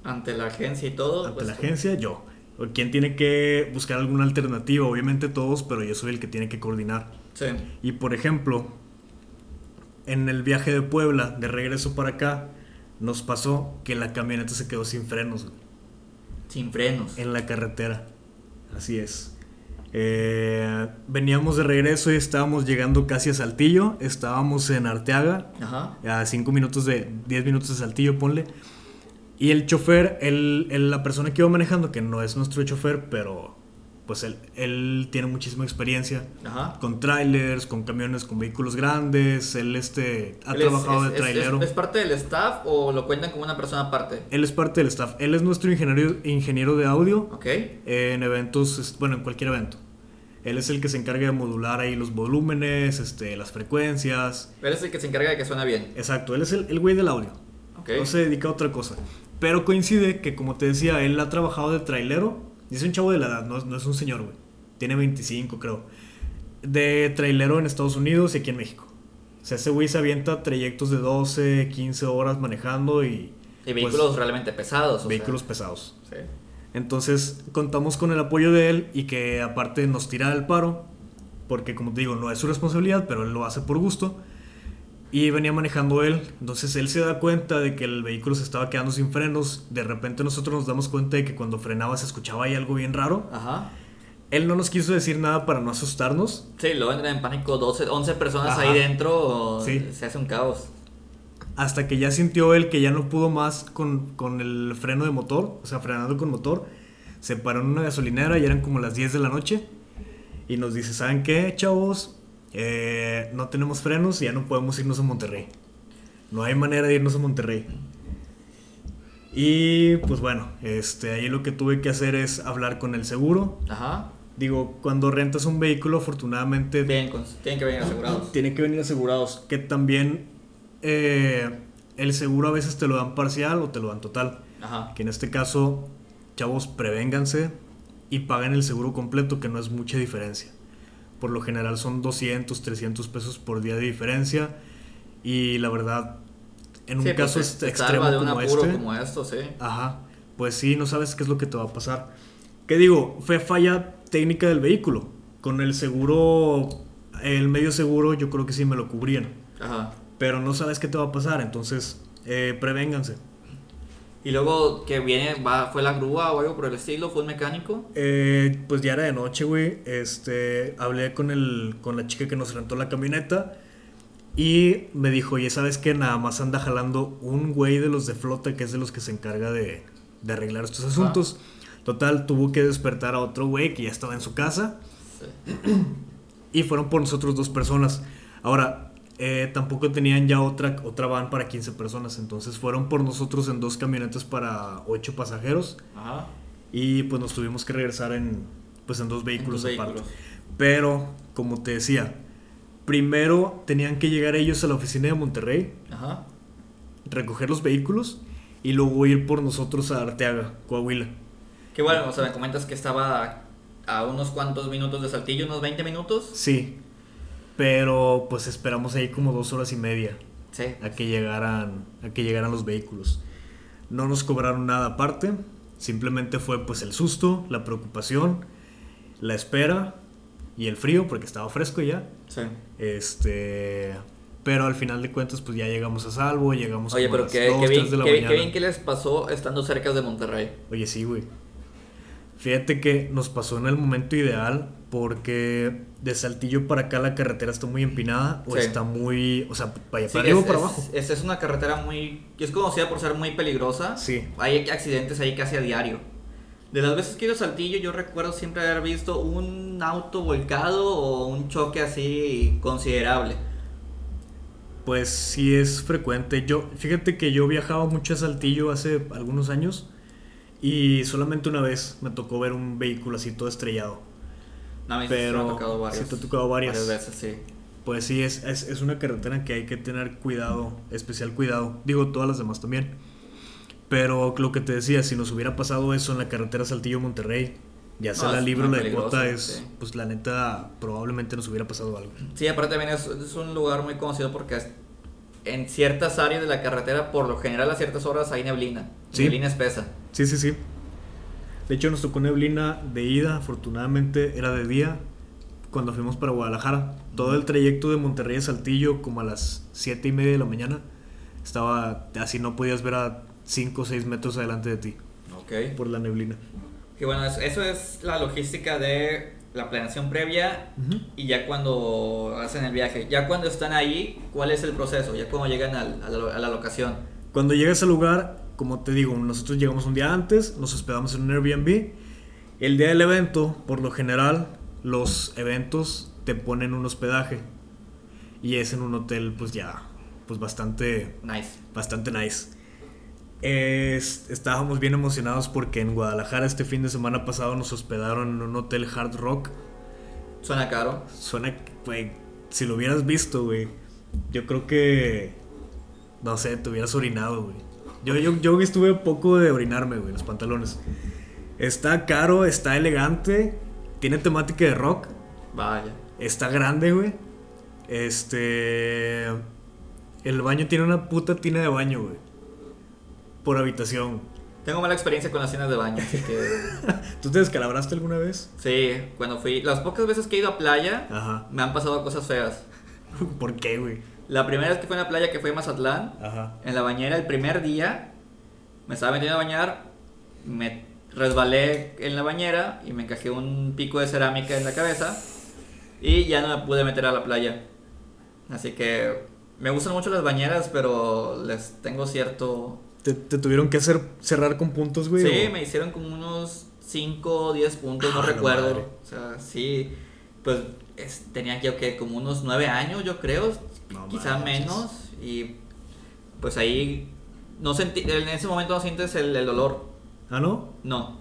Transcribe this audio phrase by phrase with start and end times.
[0.04, 1.24] Ante la agencia y todo.
[1.26, 1.94] ante pues, la agencia?
[1.94, 2.24] Yo.
[2.58, 4.86] ¿O quién tiene que buscar alguna alternativa?
[4.86, 7.10] Obviamente todos, pero yo soy el que tiene que coordinar.
[7.32, 7.46] Sí.
[7.82, 8.68] Y por ejemplo,
[10.06, 12.50] en el viaje de Puebla, de regreso para acá,
[13.00, 15.56] nos pasó que la camioneta se quedó sin frenos güey,
[16.48, 17.18] Sin frenos.
[17.18, 18.06] en la carretera.
[18.76, 19.36] Así es.
[19.92, 23.96] Eh, veníamos de regreso y estábamos llegando casi a Saltillo.
[24.00, 25.98] Estábamos en Arteaga, Ajá.
[26.04, 28.44] a 5 minutos de 10 minutos de Saltillo, ponle.
[29.38, 33.08] Y el chofer, el, el- la persona que iba manejando, que no es nuestro chofer,
[33.10, 33.56] pero
[34.06, 36.78] pues él, él tiene muchísima experiencia Ajá.
[36.78, 39.54] con trailers, con camiones, con vehículos grandes.
[39.54, 41.56] Él este, ha Él trabajado es- de es- trailero.
[41.62, 44.22] Es, es parte del staff o lo cuentan como una persona aparte?
[44.30, 45.14] Él es parte del staff.
[45.20, 47.46] Él es nuestro ingeniero, ingeniero de audio Ok.
[47.46, 49.78] eh, en eventos, bueno, en cualquier evento.
[50.44, 54.52] Él es el que se encarga de modular ahí los volúmenes, este, las frecuencias.
[54.60, 55.92] Él es el que se encarga de que suena bien.
[55.96, 57.30] Exacto, él es el, el güey del audio.
[57.78, 57.90] Ok.
[57.98, 58.96] No se dedica a otra cosa.
[59.40, 62.40] Pero coincide que, como te decía, él ha trabajado de trailero.
[62.70, 64.34] Y es un chavo de la edad, no, es- no es un señor, güey.
[64.78, 65.82] Tiene 25, creo.
[66.62, 68.86] De trailero en Estados Unidos y aquí en México.
[69.42, 73.32] O sea, ese güey se avienta trayectos de 12, 15 horas manejando y...
[73.66, 74.96] Y pues, vehículos realmente pesados.
[74.96, 75.08] o sea.
[75.08, 75.96] vehículos pesados.
[76.08, 76.16] Sí.
[76.72, 80.86] Entonces contamos con el apoyo de él y que aparte nos tira el paro,
[81.48, 84.16] porque como te digo, no es su responsabilidad, pero él lo hace por gusto.
[85.14, 88.68] Y venía manejando él, entonces él se da cuenta de que el vehículo se estaba
[88.68, 89.68] quedando sin frenos.
[89.70, 92.92] De repente nosotros nos damos cuenta de que cuando frenaba se escuchaba ahí algo bien
[92.92, 93.30] raro.
[93.32, 93.70] Ajá.
[94.32, 96.48] Él no nos quiso decir nada para no asustarnos.
[96.58, 98.62] Sí, luego entran en pánico 12, 11 personas Ajá.
[98.62, 99.60] ahí dentro.
[99.64, 99.86] Sí.
[99.92, 100.66] Se hace un caos.
[101.54, 105.12] Hasta que ya sintió él que ya no pudo más con, con el freno de
[105.12, 106.66] motor, o sea, frenando con motor.
[107.20, 109.64] Se paró en una gasolinera y eran como las 10 de la noche.
[110.48, 112.16] Y nos dice, ¿saben qué, chavos?
[112.54, 115.48] Eh, no tenemos frenos y ya no podemos irnos a Monterrey.
[116.30, 117.66] No hay manera de irnos a Monterrey.
[119.32, 123.58] Y pues bueno, este, ahí lo que tuve que hacer es hablar con el seguro.
[123.68, 124.12] Ajá.
[124.36, 127.10] Digo, cuando rentas un vehículo, afortunadamente Bien,
[127.42, 128.32] tienen que venir asegurados.
[128.32, 129.44] tienen que venir asegurados.
[129.48, 130.26] Que también
[130.82, 131.50] eh,
[131.96, 134.40] el seguro a veces te lo dan parcial o te lo dan total.
[134.62, 134.92] Ajá.
[134.94, 135.88] Que en este caso,
[136.36, 137.50] chavos, prevénganse
[138.10, 140.50] y paguen el seguro completo, que no es mucha diferencia.
[141.24, 144.50] Por lo general son 200, 300 pesos por día de diferencia.
[145.22, 146.16] Y la verdad,
[146.86, 149.38] en un Sí, pues, caso te- extremo de un como apuro este, como esto, sí.
[149.58, 150.00] Ajá,
[150.36, 152.14] pues sí, no sabes qué es lo que te va a pasar.
[152.66, 153.16] ¿Qué digo?
[153.22, 155.08] Fue falla técnica del vehículo.
[155.40, 156.68] Con el seguro,
[157.22, 159.28] el medio seguro, yo creo que sí me lo cubrían.
[159.62, 159.94] Ajá.
[160.18, 163.16] Pero no sabes qué te va a pasar, entonces eh, prevénganse.
[164.24, 167.28] Y luego que viene, va, fue la grúa o algo por el estilo, fue un
[167.28, 167.84] mecánico.
[167.94, 169.80] Eh, pues ya era de noche, güey.
[169.84, 173.58] Este, hablé con, el, con la chica que nos rentó la camioneta.
[174.34, 175.92] Y me dijo, oye, ¿sabes qué?
[175.92, 179.00] Nada más anda jalando un güey de los de flota, que es de los que
[179.00, 179.82] se encarga de,
[180.22, 181.38] de arreglar estos asuntos.
[181.84, 184.80] Total, tuvo que despertar a otro güey que ya estaba en su casa.
[185.20, 185.52] Sí.
[186.54, 188.04] Y fueron por nosotros dos personas.
[188.44, 192.18] Ahora, eh, tampoco tenían ya otra, otra van para 15 personas.
[192.18, 195.76] Entonces fueron por nosotros en dos camionetas para 8 pasajeros.
[195.96, 196.26] Ajá.
[196.72, 198.42] Y pues nos tuvimos que regresar en,
[198.86, 199.92] pues, en dos vehículos dos aparte.
[199.94, 200.14] vehículos.
[200.56, 202.14] Pero, como te decía,
[202.84, 206.26] primero tenían que llegar ellos a la oficina de Monterrey, Ajá.
[207.06, 208.20] recoger los vehículos
[208.62, 211.06] y luego ir por nosotros a Arteaga, Coahuila.
[211.74, 213.42] Que bueno, o sea, me comentas que estaba
[213.86, 216.30] a unos cuantos minutos de Saltillo, unos 20 minutos.
[216.34, 216.76] Sí,
[217.56, 220.16] pero pues esperamos ahí como dos horas y media.
[220.52, 220.66] Sí.
[220.82, 223.20] a que llegaran a que llegaran los vehículos.
[223.90, 225.32] No nos cobraron nada aparte,
[225.78, 228.44] simplemente fue pues el susto, la preocupación,
[229.20, 229.96] la espera
[230.56, 232.08] y el frío, porque estaba fresco ya.
[232.28, 232.42] Sí.
[232.78, 233.96] Este.
[234.44, 237.24] Pero al final de cuentas, pues ya llegamos a salvo, llegamos Oye, como a pero
[237.24, 238.34] las qué, 2, qué 3 bien, de la qué- qué mañana.
[238.40, 240.52] bien que les pasó estando cerca de Monterrey.
[240.70, 241.22] Oye, sí, güey.
[242.44, 247.50] Fíjate que nos pasó en el momento ideal porque de Saltillo para acá la carretera
[247.50, 248.58] está muy empinada o Sí.
[248.58, 250.84] está muy, o sea, vaya Sí, para arriba o para es- abajo.
[250.92, 252.26] Es, es una carretera muy.
[252.38, 253.96] Es conocida por ser muy peligrosa.
[253.96, 254.28] Sí.
[254.36, 256.00] Hay accidentes ahí casi a diario.
[256.70, 260.20] De las veces que he ido a Saltillo, yo recuerdo siempre haber visto un auto
[260.22, 263.36] volcado o un choque así considerable.
[264.84, 266.44] Pues sí es frecuente.
[266.46, 269.88] Yo, fíjate que yo viajaba mucho a Saltillo hace algunos años
[270.66, 274.00] y solamente una vez me tocó ver un vehículo así todo estrellado.
[274.88, 276.86] No, me Pero ha tocado varios, sí te ha tocado varias.
[276.88, 277.34] veces, sí.
[277.84, 281.80] Pues sí, es, es, es una carretera que hay que tener cuidado, especial cuidado.
[281.84, 282.94] Digo, todas las demás también.
[283.88, 287.56] Pero lo que te decía, si nos hubiera pasado eso en la carretera Saltillo-Monterrey,
[288.00, 289.64] ya sea No, la libre o la de cuota, es, sí.
[289.78, 292.10] pues la neta, probablemente nos hubiera pasado algo.
[292.34, 294.68] Sí, aparte también es, es un lugar muy conocido porque es-
[295.44, 298.88] en ciertas áreas de la carretera, por lo general a ciertas horas hay neblina.
[299.12, 299.24] Sí.
[299.24, 299.88] Neblina espesa.
[300.12, 300.54] Sí, sí, sí.
[301.68, 304.98] De hecho, nos tocó neblina de ida, afortunadamente era de día
[305.70, 306.94] cuando fuimos para Guadalajara.
[307.16, 310.44] Todo el trayecto de Monterrey a Saltillo, como a las 7 y media de la
[310.44, 310.80] mañana,
[311.42, 314.96] estaba así, no podías ver a 5 o 6 metros adelante de ti
[315.36, 315.76] Ok.
[315.76, 316.36] por la neblina.
[316.98, 320.72] Que bueno, es- eso es la logística de la planeación previa
[321.16, 323.06] y ya cuando hacen el viaje.
[323.08, 325.14] Ya cuando están ahí, ¿cuál es el proceso?
[325.14, 326.96] Ya cuando llegan al- a, la, a la locación.
[327.32, 331.22] Cuando llegas al lugar, como te digo, nosotros llegamos un día antes, nos hospedamos en
[331.22, 331.92] un Airbnb.
[332.60, 334.48] El día del evento, por lo general,
[334.82, 337.40] los eventos te ponen un hospedaje.
[338.42, 339.82] Y es en un hotel, pues ya,
[340.26, 341.60] pues bastante, Nice.
[341.72, 342.50] bastante nice.
[343.42, 348.42] Es- estábamos bien emocionados porque en Guadalajara este fin de semana pasado nos hospedaron en
[348.42, 349.50] un hotel hard rock.
[350.40, 351.02] Suena caro.
[351.12, 351.54] Suena,
[351.84, 352.12] güey,
[352.50, 353.68] si lo hubieras visto, güey,
[354.30, 355.34] yo creo que,
[356.22, 357.56] no sé, te hubieras orinado, güey.
[358.04, 360.78] Yo, yo, yo estuve a poco de orinarme, güey, los pantalones.
[361.58, 363.58] Está caro, está elegante,
[364.00, 365.06] tiene temática de rock,
[365.54, 365.92] Vaya.
[366.18, 367.14] está grande, güey.
[367.88, 369.26] Este...
[370.24, 372.16] El baño tiene una puta tina de baño, güey.
[373.44, 374.22] Por habitación.
[374.64, 376.38] Tengo mala experiencia con las cenas de baño, así que...
[377.22, 378.50] ¿Tú te descalabraste alguna vez?
[378.58, 379.60] Sí, cuando fui...
[379.62, 381.46] Las pocas veces que he ido a playa, Ajá.
[381.50, 382.62] me han pasado cosas feas.
[383.38, 383.98] ¿Por qué, güey?
[384.28, 386.54] La primera vez que fui a una playa que fue a Mazatlán, Ajá.
[386.64, 388.14] en la bañera el primer día,
[388.86, 389.82] me estaba metiendo a bañar,
[390.46, 395.22] me resbalé en la bañera y me encajé un pico de cerámica en la cabeza
[396.00, 397.66] y ya no me pude meter a la playa.
[398.48, 399.26] Así que
[399.60, 402.80] me gustan mucho las bañeras, pero les tengo cierto...
[403.04, 405.22] ¿Te, te tuvieron que hacer cerrar con puntos, güey?
[405.24, 408.62] Sí, o- me hicieron como unos 5 o 10 puntos, no Ah, recuerdo.
[408.70, 408.84] madre.
[409.02, 409.90] O sea, sí,
[410.42, 410.58] pues
[410.96, 413.52] es- tenía que como unos 9 años, yo creo,
[413.90, 414.60] No quizá manches.
[414.60, 414.90] menos.
[415.22, 415.56] Y
[416.40, 417.08] pues ahí
[417.60, 419.84] no sentí, en ese momento no sientes el, el dolor,
[420.30, 420.72] ¿Ah, no?
[420.82, 421.20] no.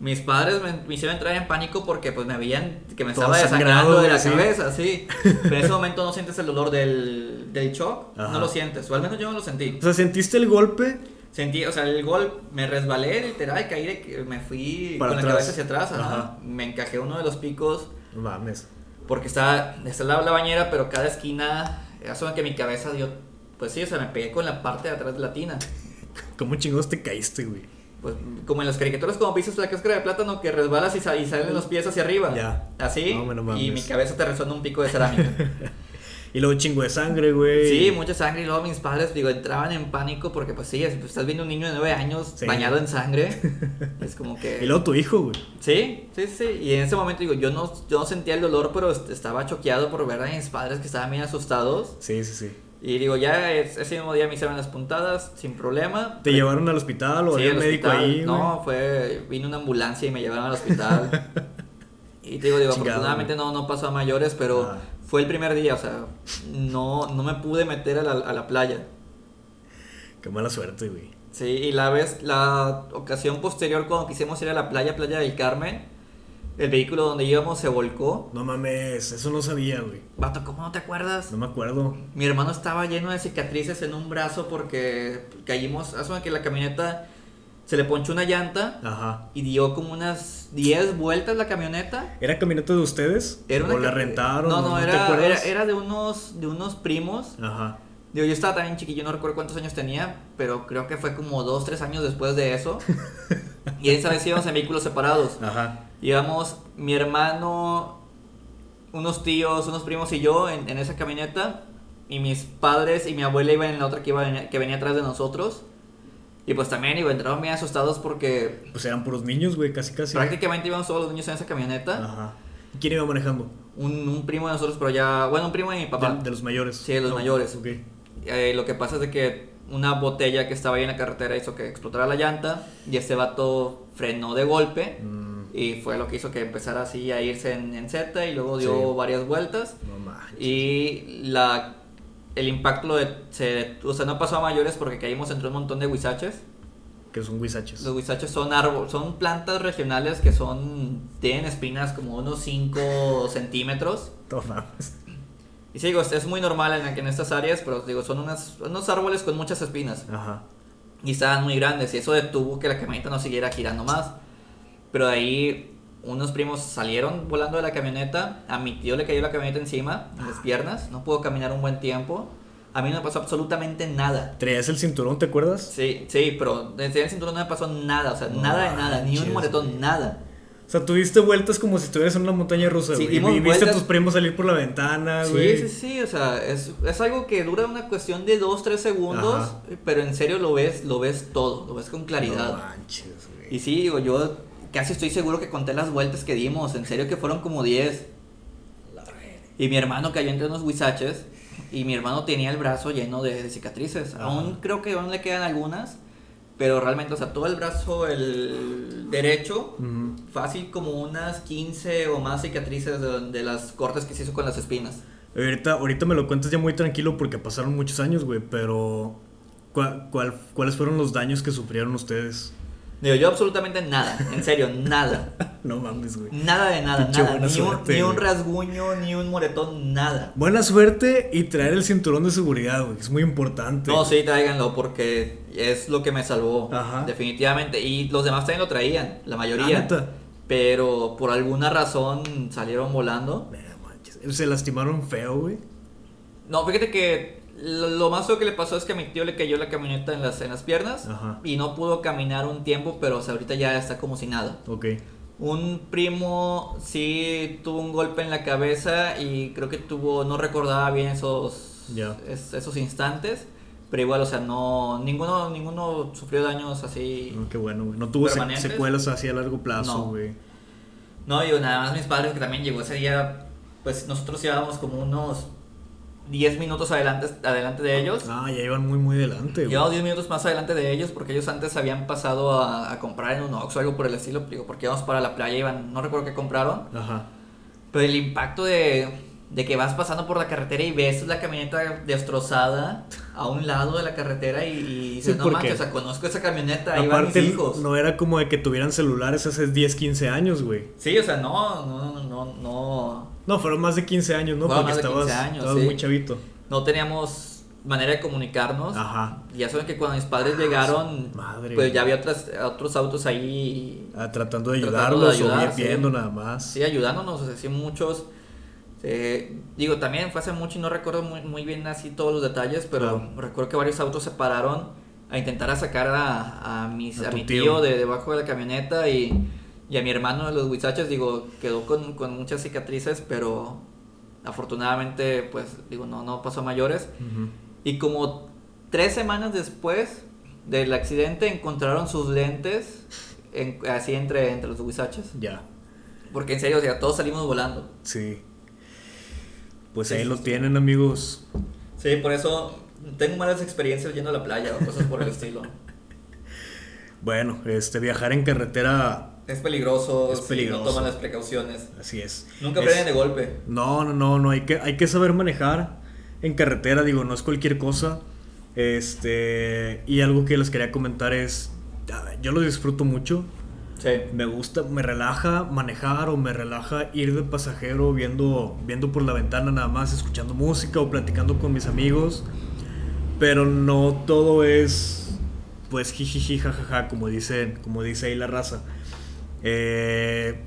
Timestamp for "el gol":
11.84-12.40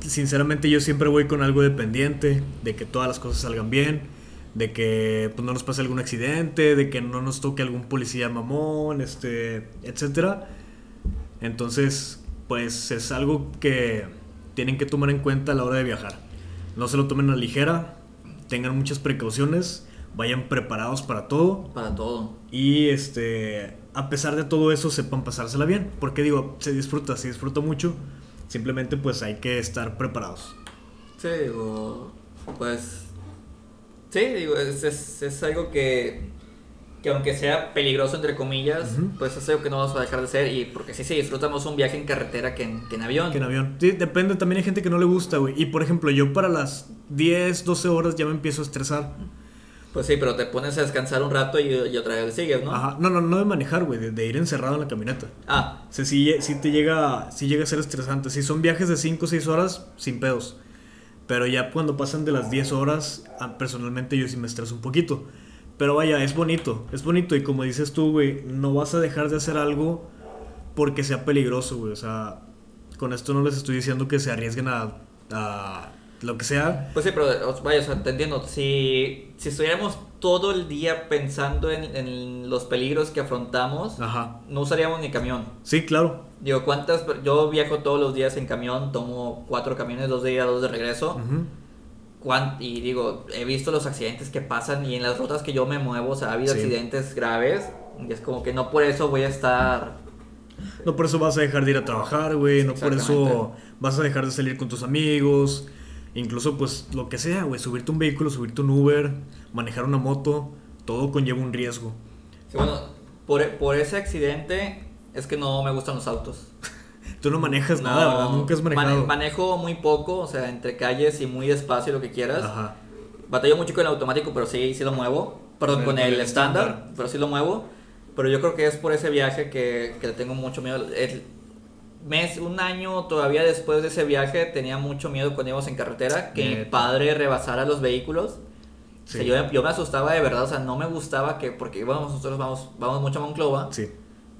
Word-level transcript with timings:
sinceramente 0.00 0.68
yo 0.70 0.80
siempre 0.80 1.08
voy 1.08 1.26
con 1.26 1.42
algo 1.42 1.62
de 1.62 1.70
pendiente, 1.70 2.42
de 2.62 2.74
que 2.74 2.84
todas 2.84 3.08
las 3.08 3.18
cosas 3.18 3.42
salgan 3.42 3.70
bien, 3.70 4.02
de 4.54 4.72
que 4.72 5.30
pues, 5.34 5.44
no 5.44 5.52
nos 5.52 5.62
pase 5.62 5.80
algún 5.80 5.98
accidente, 5.98 6.76
de 6.76 6.90
que 6.90 7.00
no 7.00 7.22
nos 7.22 7.40
toque 7.40 7.62
algún 7.62 7.84
policía 7.84 8.28
mamón, 8.28 9.00
este, 9.00 9.68
etcétera. 9.82 10.48
Entonces, 11.40 12.22
pues 12.48 12.90
es 12.90 13.12
algo 13.12 13.50
que 13.60 14.04
tienen 14.54 14.76
que 14.76 14.86
tomar 14.86 15.10
en 15.10 15.18
cuenta 15.18 15.52
a 15.52 15.54
la 15.54 15.64
hora 15.64 15.76
de 15.76 15.84
viajar. 15.84 16.20
No 16.76 16.88
se 16.88 16.96
lo 16.96 17.06
tomen 17.06 17.28
a 17.30 17.32
la 17.32 17.38
ligera, 17.38 17.96
tengan 18.48 18.76
muchas 18.76 18.98
precauciones, 18.98 19.86
vayan 20.14 20.48
preparados 20.48 21.02
para 21.02 21.28
todo. 21.28 21.72
Para 21.72 21.94
todo. 21.94 22.34
Y 22.50 22.88
este, 22.88 23.76
a 23.94 24.08
pesar 24.08 24.36
de 24.36 24.44
todo 24.44 24.72
eso, 24.72 24.90
sepan 24.90 25.24
pasársela 25.24 25.64
bien. 25.64 25.90
Porque 26.00 26.22
digo, 26.22 26.56
se 26.60 26.72
disfruta, 26.72 27.16
se 27.16 27.28
disfruta 27.28 27.60
mucho. 27.60 27.94
Simplemente 28.48 28.96
pues 28.96 29.22
hay 29.22 29.36
que 29.36 29.58
estar 29.58 29.96
preparados. 29.96 30.54
Sí, 31.18 31.28
digo, 31.44 32.12
pues... 32.58 33.06
Sí, 34.10 34.24
digo, 34.24 34.56
es, 34.56 34.82
es, 34.82 35.22
es 35.22 35.42
algo 35.44 35.70
que, 35.70 36.30
que 37.00 37.10
aunque 37.10 37.36
sea 37.36 37.72
peligroso, 37.72 38.16
entre 38.16 38.34
comillas, 38.34 38.96
pues 39.20 39.36
es 39.36 39.48
algo 39.48 39.62
que 39.62 39.70
no 39.70 39.78
vamos 39.78 39.96
a 39.96 40.00
dejar 40.00 40.20
de 40.20 40.26
ser. 40.26 40.52
Y 40.52 40.64
porque 40.64 40.94
sí, 40.94 41.04
sí, 41.04 41.14
disfrutamos 41.14 41.64
un 41.66 41.76
viaje 41.76 41.96
en 41.96 42.06
carretera 42.06 42.56
que 42.56 42.64
en, 42.64 42.88
que 42.88 42.96
en 42.96 43.02
avión. 43.02 43.30
Que 43.30 43.38
en 43.38 43.44
avión. 43.44 43.76
Sí, 43.78 43.92
depende, 43.92 44.34
también 44.34 44.58
hay 44.58 44.64
gente 44.64 44.82
que 44.82 44.90
no 44.90 44.98
le 44.98 45.04
gusta, 45.04 45.36
güey. 45.36 45.54
Y 45.56 45.66
por 45.66 45.82
ejemplo, 45.84 46.10
yo 46.10 46.32
para 46.32 46.48
las 46.48 46.90
10, 47.10 47.64
12 47.64 47.88
horas 47.88 48.16
ya 48.16 48.24
me 48.26 48.32
empiezo 48.32 48.62
a 48.62 48.64
estresar. 48.64 49.14
Pues 49.92 50.06
sí, 50.06 50.16
pero 50.18 50.36
te 50.36 50.46
pones 50.46 50.78
a 50.78 50.82
descansar 50.82 51.22
un 51.22 51.30
rato 51.32 51.58
y, 51.58 51.72
y 51.72 51.96
otra 51.96 52.14
vez 52.14 52.34
sigues, 52.34 52.62
¿no? 52.62 52.72
Ajá. 52.72 52.96
No, 53.00 53.10
no, 53.10 53.20
no 53.20 53.38
de 53.38 53.44
manejar, 53.44 53.84
güey, 53.84 53.98
de, 53.98 54.12
de 54.12 54.26
ir 54.26 54.36
encerrado 54.36 54.74
en 54.76 54.82
la 54.82 54.88
camioneta. 54.88 55.26
Ah, 55.48 55.84
O 55.90 55.92
sea, 55.92 56.04
sí, 56.04 56.32
sí 56.40 56.60
te 56.60 56.70
llega, 56.70 57.30
sí 57.32 57.48
llega 57.48 57.64
a 57.64 57.66
ser 57.66 57.80
estresante. 57.80 58.30
Si 58.30 58.42
son 58.44 58.62
viajes 58.62 58.88
de 58.88 58.96
5 58.96 59.24
o 59.24 59.28
6 59.28 59.46
horas, 59.48 59.86
sin 59.96 60.20
pedos. 60.20 60.56
Pero 61.26 61.46
ya 61.46 61.72
cuando 61.72 61.96
pasan 61.96 62.24
de 62.24 62.30
las 62.32 62.50
10 62.50 62.70
horas, 62.72 63.24
ah, 63.40 63.58
personalmente 63.58 64.16
yo 64.16 64.28
sí 64.28 64.36
me 64.36 64.46
estreso 64.46 64.76
un 64.76 64.80
poquito. 64.80 65.24
Pero 65.76 65.94
vaya, 65.96 66.22
es 66.22 66.34
bonito, 66.36 66.86
es 66.92 67.02
bonito. 67.02 67.34
Y 67.34 67.42
como 67.42 67.64
dices 67.64 67.92
tú, 67.92 68.12
güey, 68.12 68.42
no 68.44 68.72
vas 68.74 68.94
a 68.94 69.00
dejar 69.00 69.28
de 69.28 69.38
hacer 69.38 69.56
algo 69.56 70.08
porque 70.76 71.02
sea 71.02 71.24
peligroso, 71.24 71.78
güey. 71.78 71.92
O 71.92 71.96
sea, 71.96 72.42
con 72.96 73.12
esto 73.12 73.34
no 73.34 73.42
les 73.42 73.56
estoy 73.56 73.74
diciendo 73.76 74.06
que 74.06 74.20
se 74.20 74.30
arriesguen 74.30 74.68
a, 74.68 74.98
a 75.32 75.92
lo 76.22 76.36
que 76.38 76.44
sea. 76.44 76.90
Pues 76.92 77.04
sí, 77.04 77.12
pero 77.14 77.26
vaya, 77.62 77.80
o 77.80 77.82
sea, 77.84 78.02
te 78.02 78.10
entiendo. 78.10 78.42
Si, 78.46 79.32
si 79.36 79.48
estuviéramos 79.48 79.98
todo 80.20 80.52
el 80.52 80.68
día 80.68 81.08
pensando 81.08 81.70
en, 81.70 81.96
en 81.96 82.50
los 82.50 82.64
peligros 82.64 83.10
que 83.10 83.20
afrontamos, 83.20 83.98
Ajá. 84.00 84.40
no 84.48 84.60
usaríamos 84.60 85.00
ni 85.00 85.10
camión. 85.10 85.44
Sí, 85.62 85.86
claro. 85.86 86.24
Digo, 86.40 86.64
¿cuántas? 86.64 87.04
Yo 87.24 87.48
viajo 87.50 87.78
todos 87.78 87.98
los 88.00 88.14
días 88.14 88.36
en 88.36 88.46
camión, 88.46 88.92
tomo 88.92 89.44
cuatro 89.48 89.76
camiones, 89.76 90.08
dos 90.08 90.22
de 90.22 90.32
ida, 90.34 90.44
dos 90.44 90.60
de 90.62 90.68
regreso. 90.68 91.14
Ujú. 91.16 91.44
Cuán- 92.22 92.56
y 92.60 92.80
digo, 92.82 93.24
he 93.34 93.44
visto 93.46 93.70
los 93.70 93.86
accidentes 93.86 94.28
que 94.28 94.42
pasan 94.42 94.84
y 94.84 94.94
en 94.96 95.02
las 95.02 95.16
rutas 95.18 95.42
que 95.42 95.52
yo 95.54 95.64
me 95.64 95.78
muevo, 95.78 96.10
o 96.10 96.16
sea, 96.16 96.28
ha 96.28 96.32
habido 96.34 96.52
Sí. 96.54 96.60
accidentes 96.60 97.14
graves. 97.14 97.70
Y 98.06 98.12
es 98.12 98.20
como 98.20 98.42
que 98.42 98.52
no 98.52 98.70
por 98.70 98.82
eso 98.82 99.08
voy 99.08 99.22
a 99.22 99.28
estar. 99.28 99.96
No 100.84 100.96
por 100.96 101.06
eso 101.06 101.18
vas 101.18 101.38
a 101.38 101.40
dejar 101.40 101.64
de 101.64 101.70
ir 101.70 101.76
a 101.78 101.84
trabajar, 101.86 102.36
güey. 102.36 102.64
No 102.64 102.74
por 102.74 102.92
eso 102.92 103.52
vas 103.78 103.98
a 103.98 104.02
dejar 104.02 104.26
de 104.26 104.32
salir 104.32 104.56
con 104.58 104.68
tus 104.68 104.82
amigos. 104.82 105.66
Incluso, 106.14 106.58
pues, 106.58 106.88
lo 106.94 107.08
que 107.08 107.18
sea, 107.18 107.44
güey. 107.44 107.60
Subirte 107.60 107.92
un 107.92 107.98
vehículo, 107.98 108.30
subirte 108.30 108.62
un 108.62 108.70
Uber, 108.70 109.12
manejar 109.52 109.84
una 109.84 109.98
moto. 109.98 110.50
Todo 110.84 111.12
conlleva 111.12 111.40
un 111.40 111.52
riesgo. 111.52 111.92
Sí, 112.48 112.56
bueno, 112.56 112.80
por, 113.26 113.48
por 113.58 113.76
ese 113.76 113.96
accidente 113.96 114.84
es 115.14 115.26
que 115.26 115.36
no 115.36 115.62
me 115.62 115.70
gustan 115.72 115.94
los 115.94 116.06
autos. 116.08 116.48
Tú 117.20 117.30
no 117.30 117.38
manejas 117.38 117.80
No, 117.80 117.90
nada, 117.90 118.08
¿verdad? 118.08 118.30
Nunca 118.30 118.54
has 118.54 118.62
manejado. 118.62 118.94
mane- 118.96 119.06
manejo 119.06 119.56
muy 119.56 119.74
poco, 119.74 120.18
o 120.18 120.26
sea, 120.26 120.48
entre 120.48 120.76
calles 120.76 121.20
y 121.20 121.26
muy 121.26 121.46
despacio, 121.48 121.92
lo 121.92 122.00
que 122.00 122.10
quieras. 122.10 122.42
Ajá. 122.44 122.76
Batallo 123.28 123.56
mucho 123.56 123.72
con 123.74 123.82
el 123.82 123.86
automático, 123.88 124.32
pero 124.34 124.46
sí, 124.46 124.74
sí 124.74 124.82
lo 124.84 124.92
muevo. 124.92 125.40
Perdón, 125.60 125.84
Con 125.84 125.98
el 125.98 126.18
estándar, 126.20 126.66
estándar. 126.68 126.92
pero 126.96 127.08
sí 127.08 127.18
lo 127.18 127.28
muevo. 127.28 127.64
Pero 128.16 128.28
yo 128.28 128.40
creo 128.40 128.54
que 128.56 128.66
es 128.66 128.76
por 128.76 128.92
ese 128.92 129.10
viaje 129.10 129.50
que, 129.50 129.96
que 130.00 130.06
le 130.08 130.12
tengo 130.14 130.34
mucho 130.34 130.62
miedo. 130.62 130.76
El 130.76 131.22
mes, 132.04 132.38
un 132.38 132.60
año 132.60 133.04
todavía 133.04 133.42
después 133.42 133.82
de 133.82 133.88
ese 133.88 134.04
viaje 134.04 134.46
tenía 134.46 134.78
mucho 134.78 135.10
miedo 135.10 135.34
cuando 135.34 135.48
íbamos 135.50 135.66
en 135.68 135.76
carretera 135.76 136.32
que 136.32 136.44
mi 136.48 136.54
Neta. 136.54 136.70
padre 136.70 137.14
rebasara 137.14 137.64
los 137.64 137.80
vehículos. 137.80 138.38
O 139.04 139.12
sea, 139.12 139.22
Sí. 139.22 139.26
yo, 139.26 139.50
yo 139.50 139.62
me 139.62 139.68
asustaba 139.70 140.12
de 140.12 140.20
verdad, 140.20 140.44
o 140.44 140.46
sea, 140.46 140.60
no 140.60 140.76
me 140.76 140.86
gustaba 140.86 141.38
que, 141.38 141.50
porque 141.50 141.80
íbamos, 141.80 142.12
nosotros 142.12 142.38
vamos, 142.38 142.70
vamos 142.78 143.00
mucho 143.00 143.18
a 143.18 143.22
Monclova, 143.22 143.68
Sí. 143.72 143.90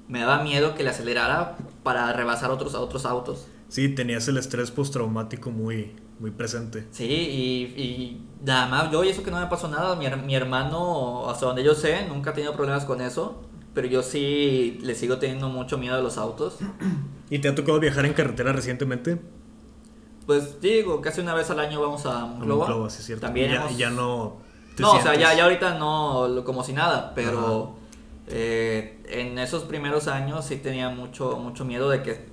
me 0.07 0.19
daba 0.21 0.43
miedo 0.43 0.75
que 0.75 0.83
le 0.83 0.89
acelerara 0.91 1.57
para 1.83 2.11
rebasar 2.13 2.51
otros, 2.51 2.73
a 2.75 2.79
otros 2.79 3.05
autos. 3.05 3.47
Sí, 3.67 3.89
tenías 3.89 4.27
el 4.27 4.37
estrés 4.37 4.71
postraumático 4.71 5.49
muy, 5.51 5.95
muy 6.19 6.31
presente. 6.31 6.87
Sí, 6.91 7.05
y, 7.05 7.81
y 7.81 8.21
nada 8.45 8.65
más, 8.67 8.91
yo 8.91 9.03
y 9.03 9.09
eso 9.09 9.23
que 9.23 9.31
no 9.31 9.39
me 9.39 9.47
pasó 9.47 9.67
nada, 9.67 9.95
mi, 9.95 10.07
mi 10.25 10.35
hermano, 10.35 11.29
hasta 11.29 11.45
donde 11.45 11.63
yo 11.63 11.75
sé, 11.75 12.05
nunca 12.07 12.31
ha 12.31 12.33
tenido 12.33 12.53
problemas 12.53 12.85
con 12.85 13.01
eso, 13.01 13.41
pero 13.73 13.87
yo 13.87 14.03
sí 14.03 14.77
le 14.83 14.95
sigo 14.95 15.17
teniendo 15.17 15.47
mucho 15.49 15.77
miedo 15.77 15.95
a 15.95 16.01
los 16.01 16.17
autos. 16.17 16.57
¿Y 17.31 17.39
te 17.39 17.47
ha 17.47 17.55
tocado 17.55 17.79
viajar 17.79 18.05
en 18.05 18.13
carretera 18.13 18.51
recientemente? 18.53 19.19
Pues 20.27 20.61
digo, 20.61 21.01
casi 21.01 21.21
una 21.21 21.33
vez 21.33 21.49
al 21.49 21.59
año 21.59 21.81
vamos 21.81 22.05
a 22.05 22.25
Monclova. 22.25 22.67
Monclova, 22.67 22.89
sí, 22.91 22.99
es 22.99 23.05
cierto. 23.05 23.25
También 23.25 23.49
ya, 23.51 23.55
hemos- 23.61 23.71
y 23.71 23.77
ya 23.77 23.89
no. 23.89 24.37
te 24.75 24.83
No, 24.83 24.91
o 24.93 25.01
sea, 25.01 25.15
ya, 25.15 25.33
ya 25.33 25.43
ahorita 25.45 25.79
no, 25.79 26.43
como 26.45 26.63
si 26.63 26.73
nada, 26.73 27.13
pero 27.15 27.75
eh, 28.27 29.01
en 29.09 29.39
esos 29.39 29.63
primeros 29.63 30.07
años 30.07 30.45
sí 30.45 30.57
tenía 30.57 30.89
mucho, 30.89 31.37
mucho 31.37 31.65
miedo 31.65 31.89
de 31.89 32.03
que 32.03 32.29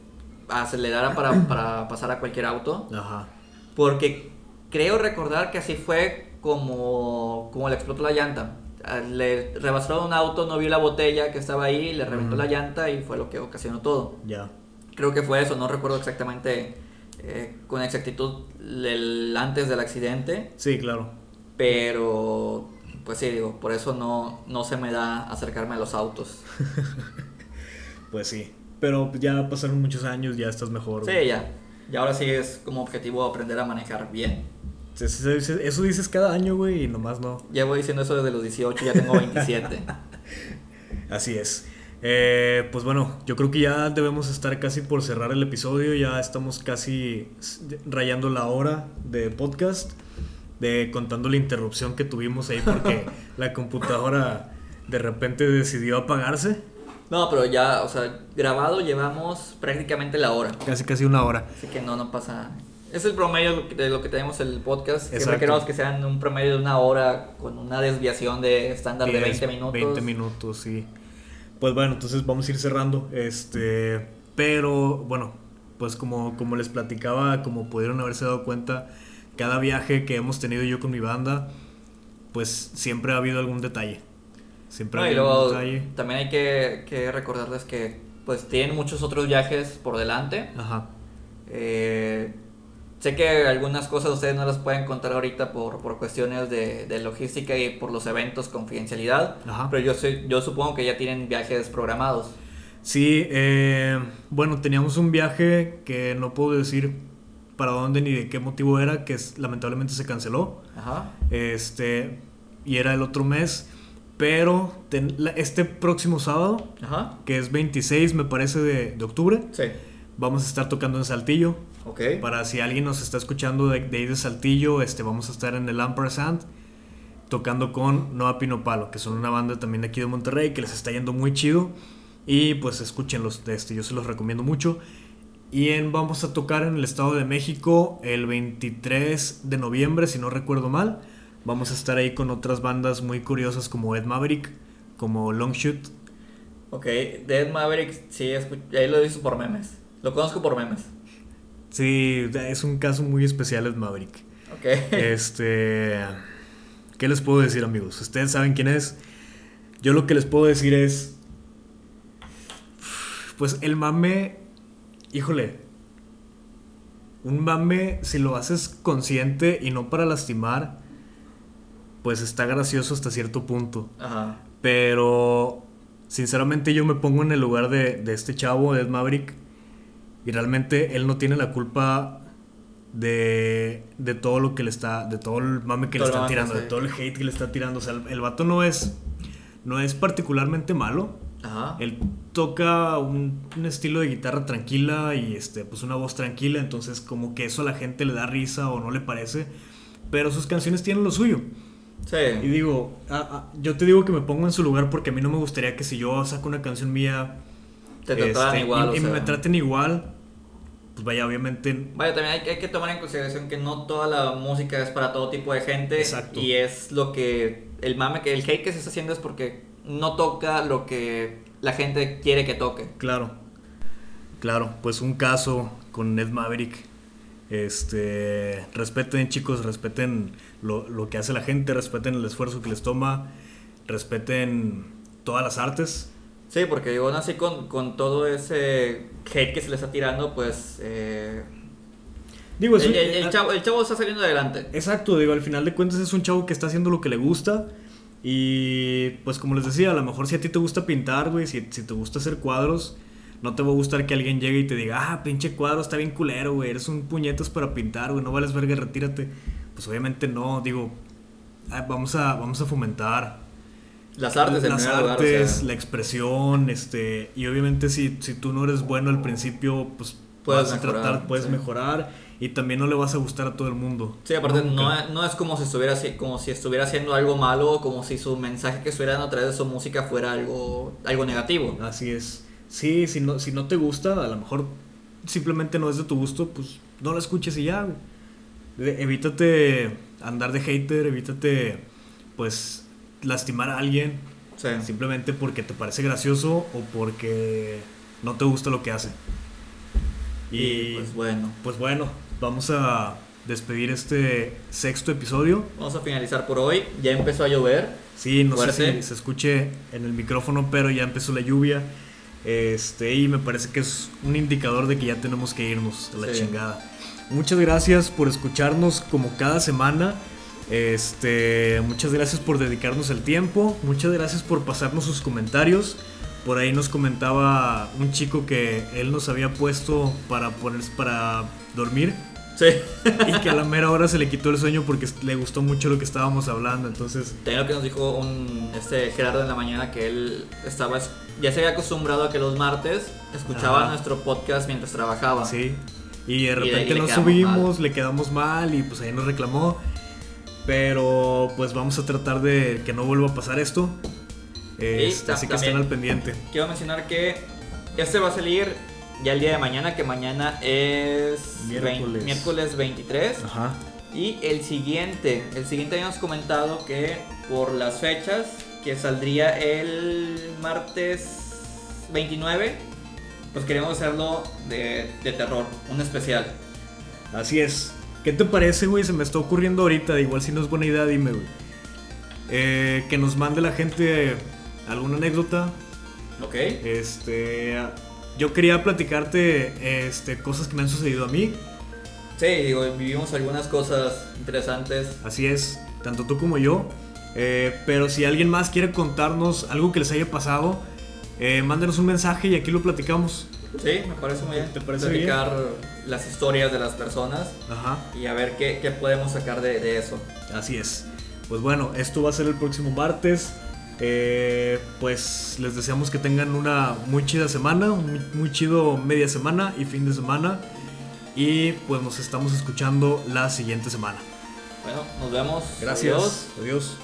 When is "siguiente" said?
364.63-365.43, 365.65-365.95, 423.51-423.91